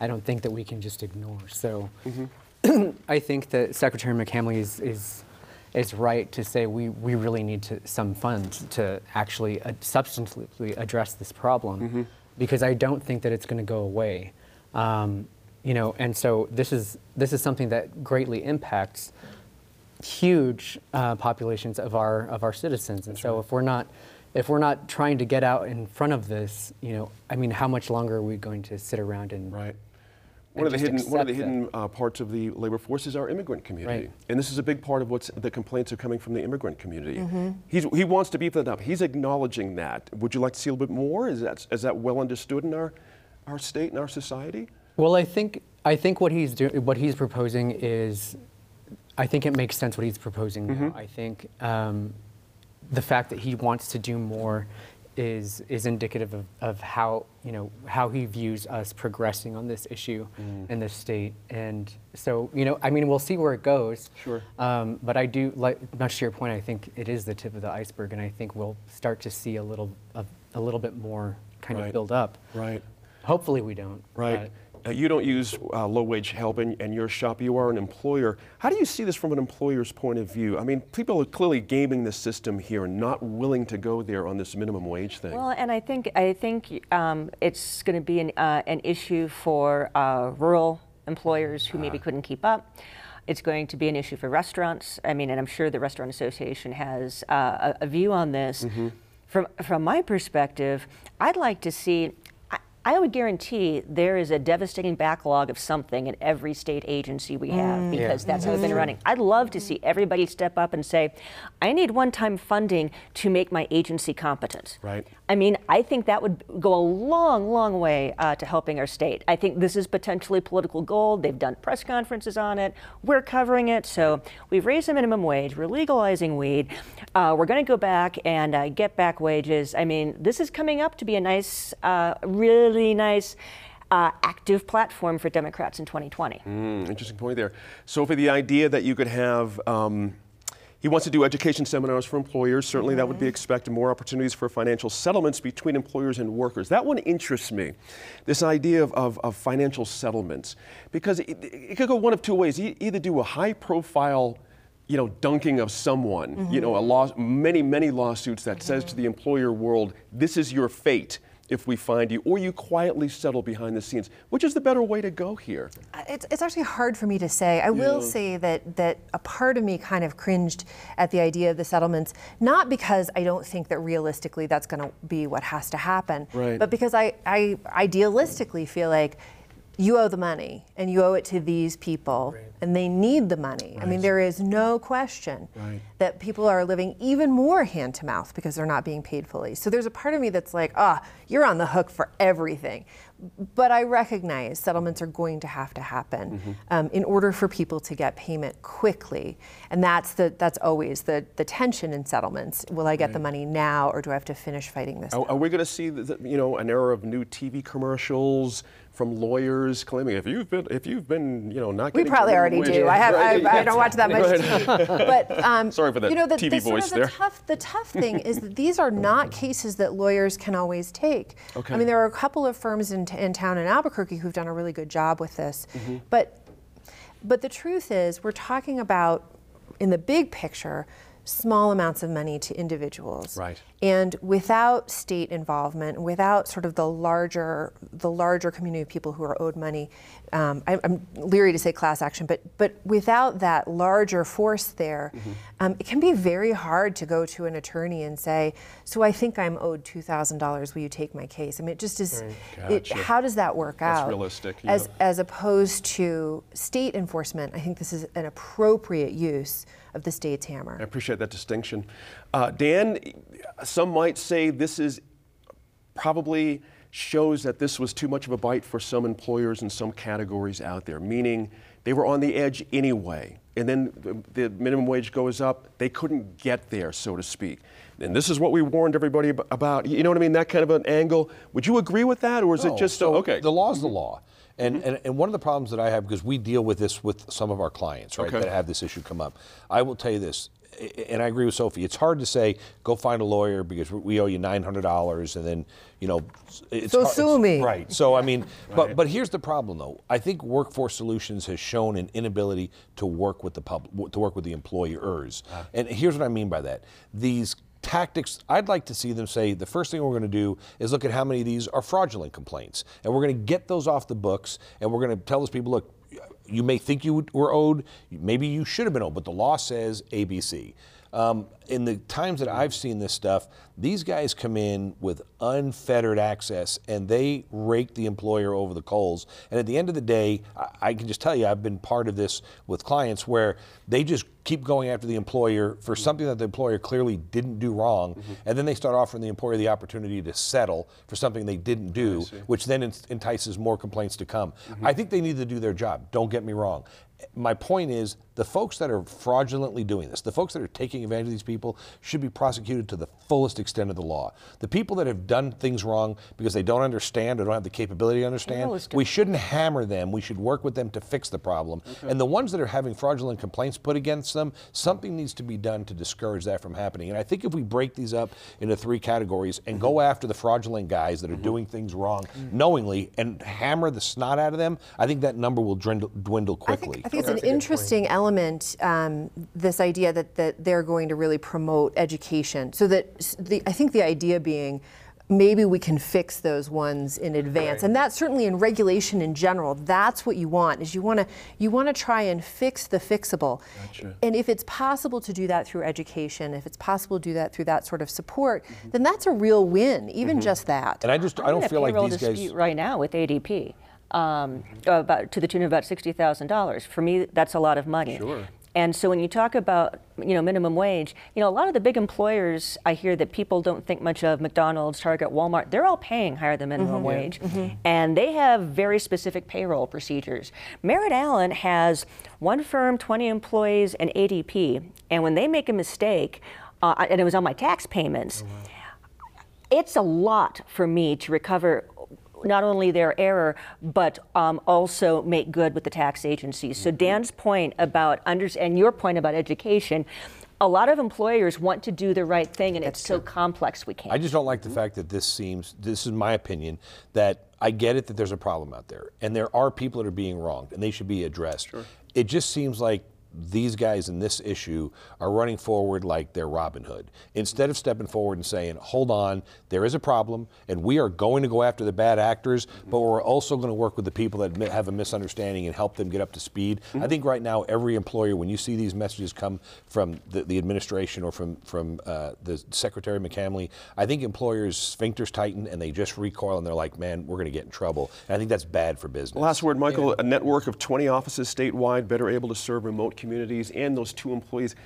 [0.00, 1.48] I don't think that we can just ignore.
[1.48, 2.90] So mm-hmm.
[3.08, 5.24] I think that Secretary McCamley is, is
[5.74, 10.76] is right to say we, we really need to, some funds to actually uh, substantively
[10.76, 12.02] address this problem mm-hmm.
[12.38, 14.32] because I don't think that it's going to go away.
[14.74, 15.28] Um,
[15.62, 19.12] you know, and so this is this is something that greatly impacts
[20.04, 23.06] huge uh, populations of our of our citizens.
[23.06, 23.44] And That's so right.
[23.44, 23.86] if we're not
[24.34, 27.50] if we're not trying to get out in front of this, you know, I mean,
[27.50, 29.76] how much longer are we going to sit around and right.
[30.54, 33.16] One of, the hidden, one of the hidden uh, parts of the labor force is
[33.16, 34.00] our immigrant community.
[34.02, 34.10] Right.
[34.28, 36.78] And this is a big part of what the complaints are coming from the immigrant
[36.78, 37.20] community.
[37.20, 37.96] Mm-hmm.
[37.96, 38.78] he wants to beef that up.
[38.78, 40.10] He's acknowledging that.
[40.14, 41.30] Would you like to see a little bit more?
[41.30, 42.92] Is that, is that well understood in our,
[43.46, 44.68] our state and our society?
[44.98, 48.36] Well, I think, I think what, he's do, what he's proposing is,
[49.18, 50.88] I think it makes sense what he's proposing mm-hmm.
[50.88, 50.94] now.
[50.96, 52.14] I think um,
[52.90, 54.66] the fact that he wants to do more
[55.16, 59.86] is is indicative of, of how you know how he views us progressing on this
[59.90, 60.70] issue mm.
[60.70, 64.42] in this state and so you know I mean we'll see where it goes sure
[64.58, 67.54] um, but I do like much to your point I think it is the tip
[67.54, 70.80] of the iceberg and I think we'll start to see a little a, a little
[70.80, 71.88] bit more kind right.
[71.88, 72.82] of build up right
[73.22, 74.50] hopefully we don't right
[74.90, 77.40] you don't use uh, low wage help in, in, your shop.
[77.40, 78.38] You are an employer.
[78.58, 80.58] How do you see this from an employer's point of view?
[80.58, 84.26] I mean, people are clearly gaming the system here and not willing to go there
[84.26, 85.32] on this minimum wage thing.
[85.32, 89.28] Well, and I think I think um, it's going to be an, uh, an issue
[89.28, 92.02] for uh, rural employers who maybe ah.
[92.02, 92.76] couldn't keep up.
[93.26, 94.98] It's going to be an issue for restaurants.
[95.04, 98.64] I mean, and I'm sure the Restaurant Association has uh, a, a, view on this.
[98.64, 98.88] Mm-hmm.
[99.28, 100.86] From, from my perspective,
[101.20, 102.12] I'd like to see
[102.84, 107.50] I would guarantee there is a devastating backlog of something in every state agency we
[107.50, 107.90] have mm.
[107.92, 108.32] because yeah.
[108.32, 108.78] that's how it's been mm-hmm.
[108.78, 108.98] running.
[109.06, 111.14] I'd love to see everybody step up and say,
[111.60, 114.78] I need one time funding to make my agency competent.
[114.82, 115.06] Right.
[115.28, 118.86] I mean, I think that would go a long, long way uh, to helping our
[118.86, 119.22] state.
[119.28, 121.22] I think this is potentially political gold.
[121.22, 122.74] They've done press conferences on it.
[123.04, 123.86] We're covering it.
[123.86, 125.56] So we've raised the minimum wage.
[125.56, 126.68] We're legalizing weed.
[127.14, 129.74] Uh, we're going to go back and uh, get back wages.
[129.74, 133.36] I mean, this is coming up to be a nice, uh, really really nice
[133.92, 136.40] uh, active platform for Democrats in 2020.
[136.46, 137.52] Mm, interesting point there.
[137.84, 140.14] Sophie, the idea that you could have, um,
[140.80, 142.66] he wants to do education seminars for employers.
[142.66, 142.98] Certainly, mm-hmm.
[142.98, 143.28] that would be mm-hmm.
[143.28, 143.70] expected.
[143.70, 146.70] More opportunities for financial settlements between employers and workers.
[146.70, 147.72] That one interests me.
[148.24, 150.56] This idea of, of, of financial settlements,
[150.90, 152.58] because it, it, could go one of two ways.
[152.58, 154.38] You either do a high profile
[154.88, 156.52] you know, dunking of someone, mm-hmm.
[156.52, 158.66] you know, a law, many, many lawsuits that mm-hmm.
[158.66, 161.18] says to the employer world, this is your fate
[161.52, 164.08] if we find you, or you quietly settle behind the scenes.
[164.30, 165.70] Which is the better way to go here?
[165.92, 167.60] Uh, it's, it's actually hard for me to say.
[167.60, 167.70] I yeah.
[167.70, 170.64] will say that that a part of me kind of cringed
[170.96, 174.80] at the idea of the settlements, not because I don't think that realistically that's going
[174.80, 176.58] to be what has to happen, right.
[176.58, 179.18] but because I, I idealistically feel like
[179.78, 182.44] you owe the money and you owe it to these people right.
[182.60, 183.74] and they need the money.
[183.76, 183.86] Right.
[183.86, 185.80] I mean, there is no question right.
[185.98, 189.54] that people are living even more hand to mouth because they're not being paid fully.
[189.54, 192.10] So there's a part of me that's like, ah, oh, you're on the hook for
[192.20, 192.84] everything.
[193.54, 196.52] But I recognize settlements are going to have to happen mm-hmm.
[196.70, 199.38] um, in order for people to get payment quickly,
[199.70, 202.64] and that's the that's always the the tension in settlements.
[202.72, 205.14] Will I get the money now, or do I have to finish fighting this?
[205.14, 208.64] Are, are we going to see the, you know an era of new TV commercials?
[208.92, 212.60] From lawyers claiming if you've been if you've been you know not we probably already
[212.60, 212.86] do.
[212.86, 213.44] I have right.
[213.44, 216.36] I, I, don't watch that much TV, but um, sorry for that you know the,
[216.36, 217.06] TV the, voice there.
[217.06, 220.92] The tough the tough thing is that these are not cases that lawyers can always
[220.92, 221.36] take.
[221.56, 221.74] Okay.
[221.74, 224.46] I mean there are a couple of firms in, in town in Albuquerque who've done
[224.46, 225.98] a really good job with this, mm-hmm.
[226.10, 226.38] but
[227.24, 229.24] but the truth is we're talking about
[229.80, 230.86] in the big picture
[231.24, 233.36] small amounts of money to individuals.
[233.36, 233.60] Right.
[233.80, 239.22] And without state involvement, without sort of the larger the larger community of people who
[239.24, 239.90] are owed money,
[240.32, 245.12] um, I, am leery to say class action, but but without that larger force there,
[245.14, 245.32] mm-hmm.
[245.60, 248.54] um, it can be very hard to go to an attorney and say,
[248.84, 250.74] "So I think I'm owed two thousand dollars.
[250.74, 252.22] Will you take my case?" I mean, it just is.
[252.56, 252.74] Gotcha.
[252.74, 254.08] It, how does that work That's out?
[254.08, 254.56] realistic.
[254.64, 260.10] As as opposed to state enforcement, I think this is an appropriate use of the
[260.10, 260.76] state's hammer.
[260.80, 261.84] I appreciate that distinction.
[262.32, 262.98] Uh, Dan,
[263.62, 265.00] some might say this is
[265.94, 269.92] probably shows that this was too much of a bite for some employers in some
[269.92, 271.50] categories out there, meaning
[271.84, 273.38] they were on the edge anyway.
[273.56, 277.60] And then the, the minimum wage goes up, they couldn't get there, so to speak.
[277.98, 279.86] And this is what we warned everybody about.
[279.86, 280.32] You know what I mean?
[280.32, 281.30] That kind of an angle.
[281.52, 283.40] Would you agree with that, or is no, it just so a, okay?
[283.40, 284.22] The law is the law.
[284.58, 284.88] And, mm-hmm.
[284.88, 287.30] and, and one of the problems that I have, because we deal with this with
[287.30, 288.40] some of our clients, right, okay.
[288.40, 289.38] that have this issue come up,
[289.70, 290.50] I will tell you this,
[291.08, 291.84] and I agree with Sophie.
[291.84, 295.36] It's hard to say go find a lawyer because we owe you nine hundred dollars,
[295.36, 295.66] and then
[296.00, 296.22] you know.
[296.70, 297.60] It's so hard, sue me.
[297.60, 297.92] Right.
[297.92, 298.76] So I mean, right.
[298.76, 300.02] but but here's the problem though.
[300.08, 304.34] I think Workforce Solutions has shown an inability to work with the pub to work
[304.34, 305.64] with the employers, uh.
[305.74, 306.84] and here's what I mean by that.
[307.12, 310.56] These tactics, I'd like to see them say the first thing we're going to do
[310.78, 312.84] is look at how many of these are fraudulent complaints.
[313.04, 315.50] And we're going to get those off the books and we're going to tell those
[315.50, 315.92] people, look,
[316.46, 319.56] you may think you were owed, maybe you should have been owed, but the law
[319.56, 320.74] says ABC.
[321.12, 326.18] Um, in the times that I've seen this stuff, these guys come in with unfettered
[326.18, 329.26] access and they rake the employer over the coals.
[329.50, 331.78] And at the end of the day, I, I can just tell you, I've been
[331.78, 333.56] part of this with clients where
[333.88, 337.72] they just keep going after the employer for something that the employer clearly didn't do
[337.72, 338.32] wrong, mm-hmm.
[338.44, 341.92] and then they start offering the employer the opportunity to settle for something they didn't
[341.92, 344.52] do, which then entices more complaints to come.
[344.68, 344.86] Mm-hmm.
[344.86, 346.10] I think they need to do their job.
[346.10, 346.84] Don't get me wrong
[347.34, 351.04] my point is the folks that are fraudulently doing this, the folks that are taking
[351.04, 354.32] advantage of these people, should be prosecuted to the fullest extent of the law.
[354.60, 357.70] The people that have done things wrong because they don't understand or don't have the
[357.70, 360.12] capability to understand, we shouldn't hammer them.
[360.12, 361.82] We should work with them to fix the problem.
[361.86, 362.08] Okay.
[362.10, 365.56] And the ones that are having fraudulent complaints put against them, something needs to be
[365.56, 367.10] done to discourage that from happening.
[367.10, 370.10] And I think if we break these up into three categories and go mm-hmm.
[370.10, 371.42] after the fraudulent guys that are mm-hmm.
[371.42, 372.56] doing things wrong mm-hmm.
[372.56, 376.56] knowingly and hammer the snot out of them, I think that number will dwindle, dwindle
[376.56, 377.02] quickly.
[377.04, 381.08] I think, I think it's an interesting element, um, this idea that, that they're going
[381.08, 382.72] to really promote education.
[382.72, 384.80] So that the, I think the idea being
[385.28, 387.82] maybe we can fix those ones in advance.
[387.82, 391.26] And that's certainly in regulation in general that's what you want is you want to
[391.58, 393.60] you want to try and fix the fixable.
[393.86, 394.14] Gotcha.
[394.22, 397.54] and if it's possible to do that through education if it's possible to do that
[397.54, 401.02] through that sort of support then that's a real win even just that.
[401.02, 402.30] And I just, I I'm don't a feel like payroll these guys.
[402.30, 403.74] dispute right now with ADP,
[404.12, 406.84] um, about to the tune of about sixty thousand dollars.
[406.84, 408.18] For me, that's a lot of money.
[408.18, 408.46] Sure.
[408.74, 411.74] And so when you talk about you know minimum wage, you know a lot of
[411.74, 415.84] the big employers I hear that people don't think much of McDonald's, Target, Walmart, they're
[415.84, 417.40] all paying higher than minimum wage,
[417.84, 420.52] and they have very specific payroll procedures.
[420.82, 422.06] Merritt Allen has
[422.38, 426.40] one firm, 20 employees, and ADP, and when they make a mistake,
[426.82, 428.42] uh, and it was on my tax payments
[429.72, 431.86] it's a lot for me to recover
[432.44, 436.78] not only their error, but um, also make good with the tax agencies.
[436.78, 440.04] So Dan's point about under and your point about education,
[440.60, 443.94] a lot of employers want to do the right thing, and it's so complex we
[443.94, 444.14] can't.
[444.14, 446.78] I just don't like the fact that this seems, this is my opinion,
[447.14, 449.10] that I get it that there's a problem out there.
[449.20, 451.70] And there are people that are being wronged and they should be addressed.
[452.14, 453.04] It just seems like
[453.34, 457.10] these guys in this issue are running forward like they're Robin Hood.
[457.34, 461.08] Instead of stepping forward and saying, hold on, there is a problem and we are
[461.08, 464.10] going to go after the bad actors, but we're also going to work with the
[464.10, 466.80] people that have a misunderstanding and help them get up to speed.
[466.94, 470.58] I think right now, every employer, when you see these messages come from the, the
[470.58, 475.90] administration or from, from uh, the Secretary McCamley, I think employers' sphincters tighten and they
[475.90, 478.10] just recoil and they're like, man, we're going to get in trouble.
[478.28, 479.40] And I think that's bad for business.
[479.40, 480.14] Last word, Michael.
[480.18, 484.32] A network of 20 offices statewide, better able to serve remote communities, and those two
[484.32, 484.76] employees,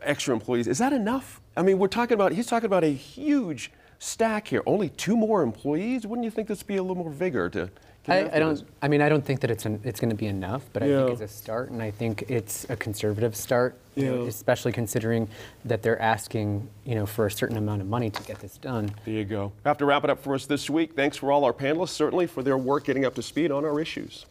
[0.00, 0.66] extra employees.
[0.66, 1.40] Is that enough?
[1.56, 2.32] I mean, we're talking about.
[2.32, 4.62] He's talking about a huge stack here.
[4.64, 6.06] Only two more employees.
[6.06, 7.68] Wouldn't you think this would be a little more vigor to?
[8.08, 8.64] I, I don't.
[8.80, 10.86] I mean, I don't think that it's an, it's going to be enough, but I
[10.86, 15.28] think it's a start, and I think it's a conservative start, you know, especially considering
[15.66, 18.92] that they're asking, you know, for a certain amount of money to get this done.
[19.04, 19.52] There you go.
[19.64, 20.94] Have to wrap it up for us this week.
[20.96, 23.78] Thanks for all our panelists, certainly for their work getting up to speed on our
[23.78, 24.26] issues.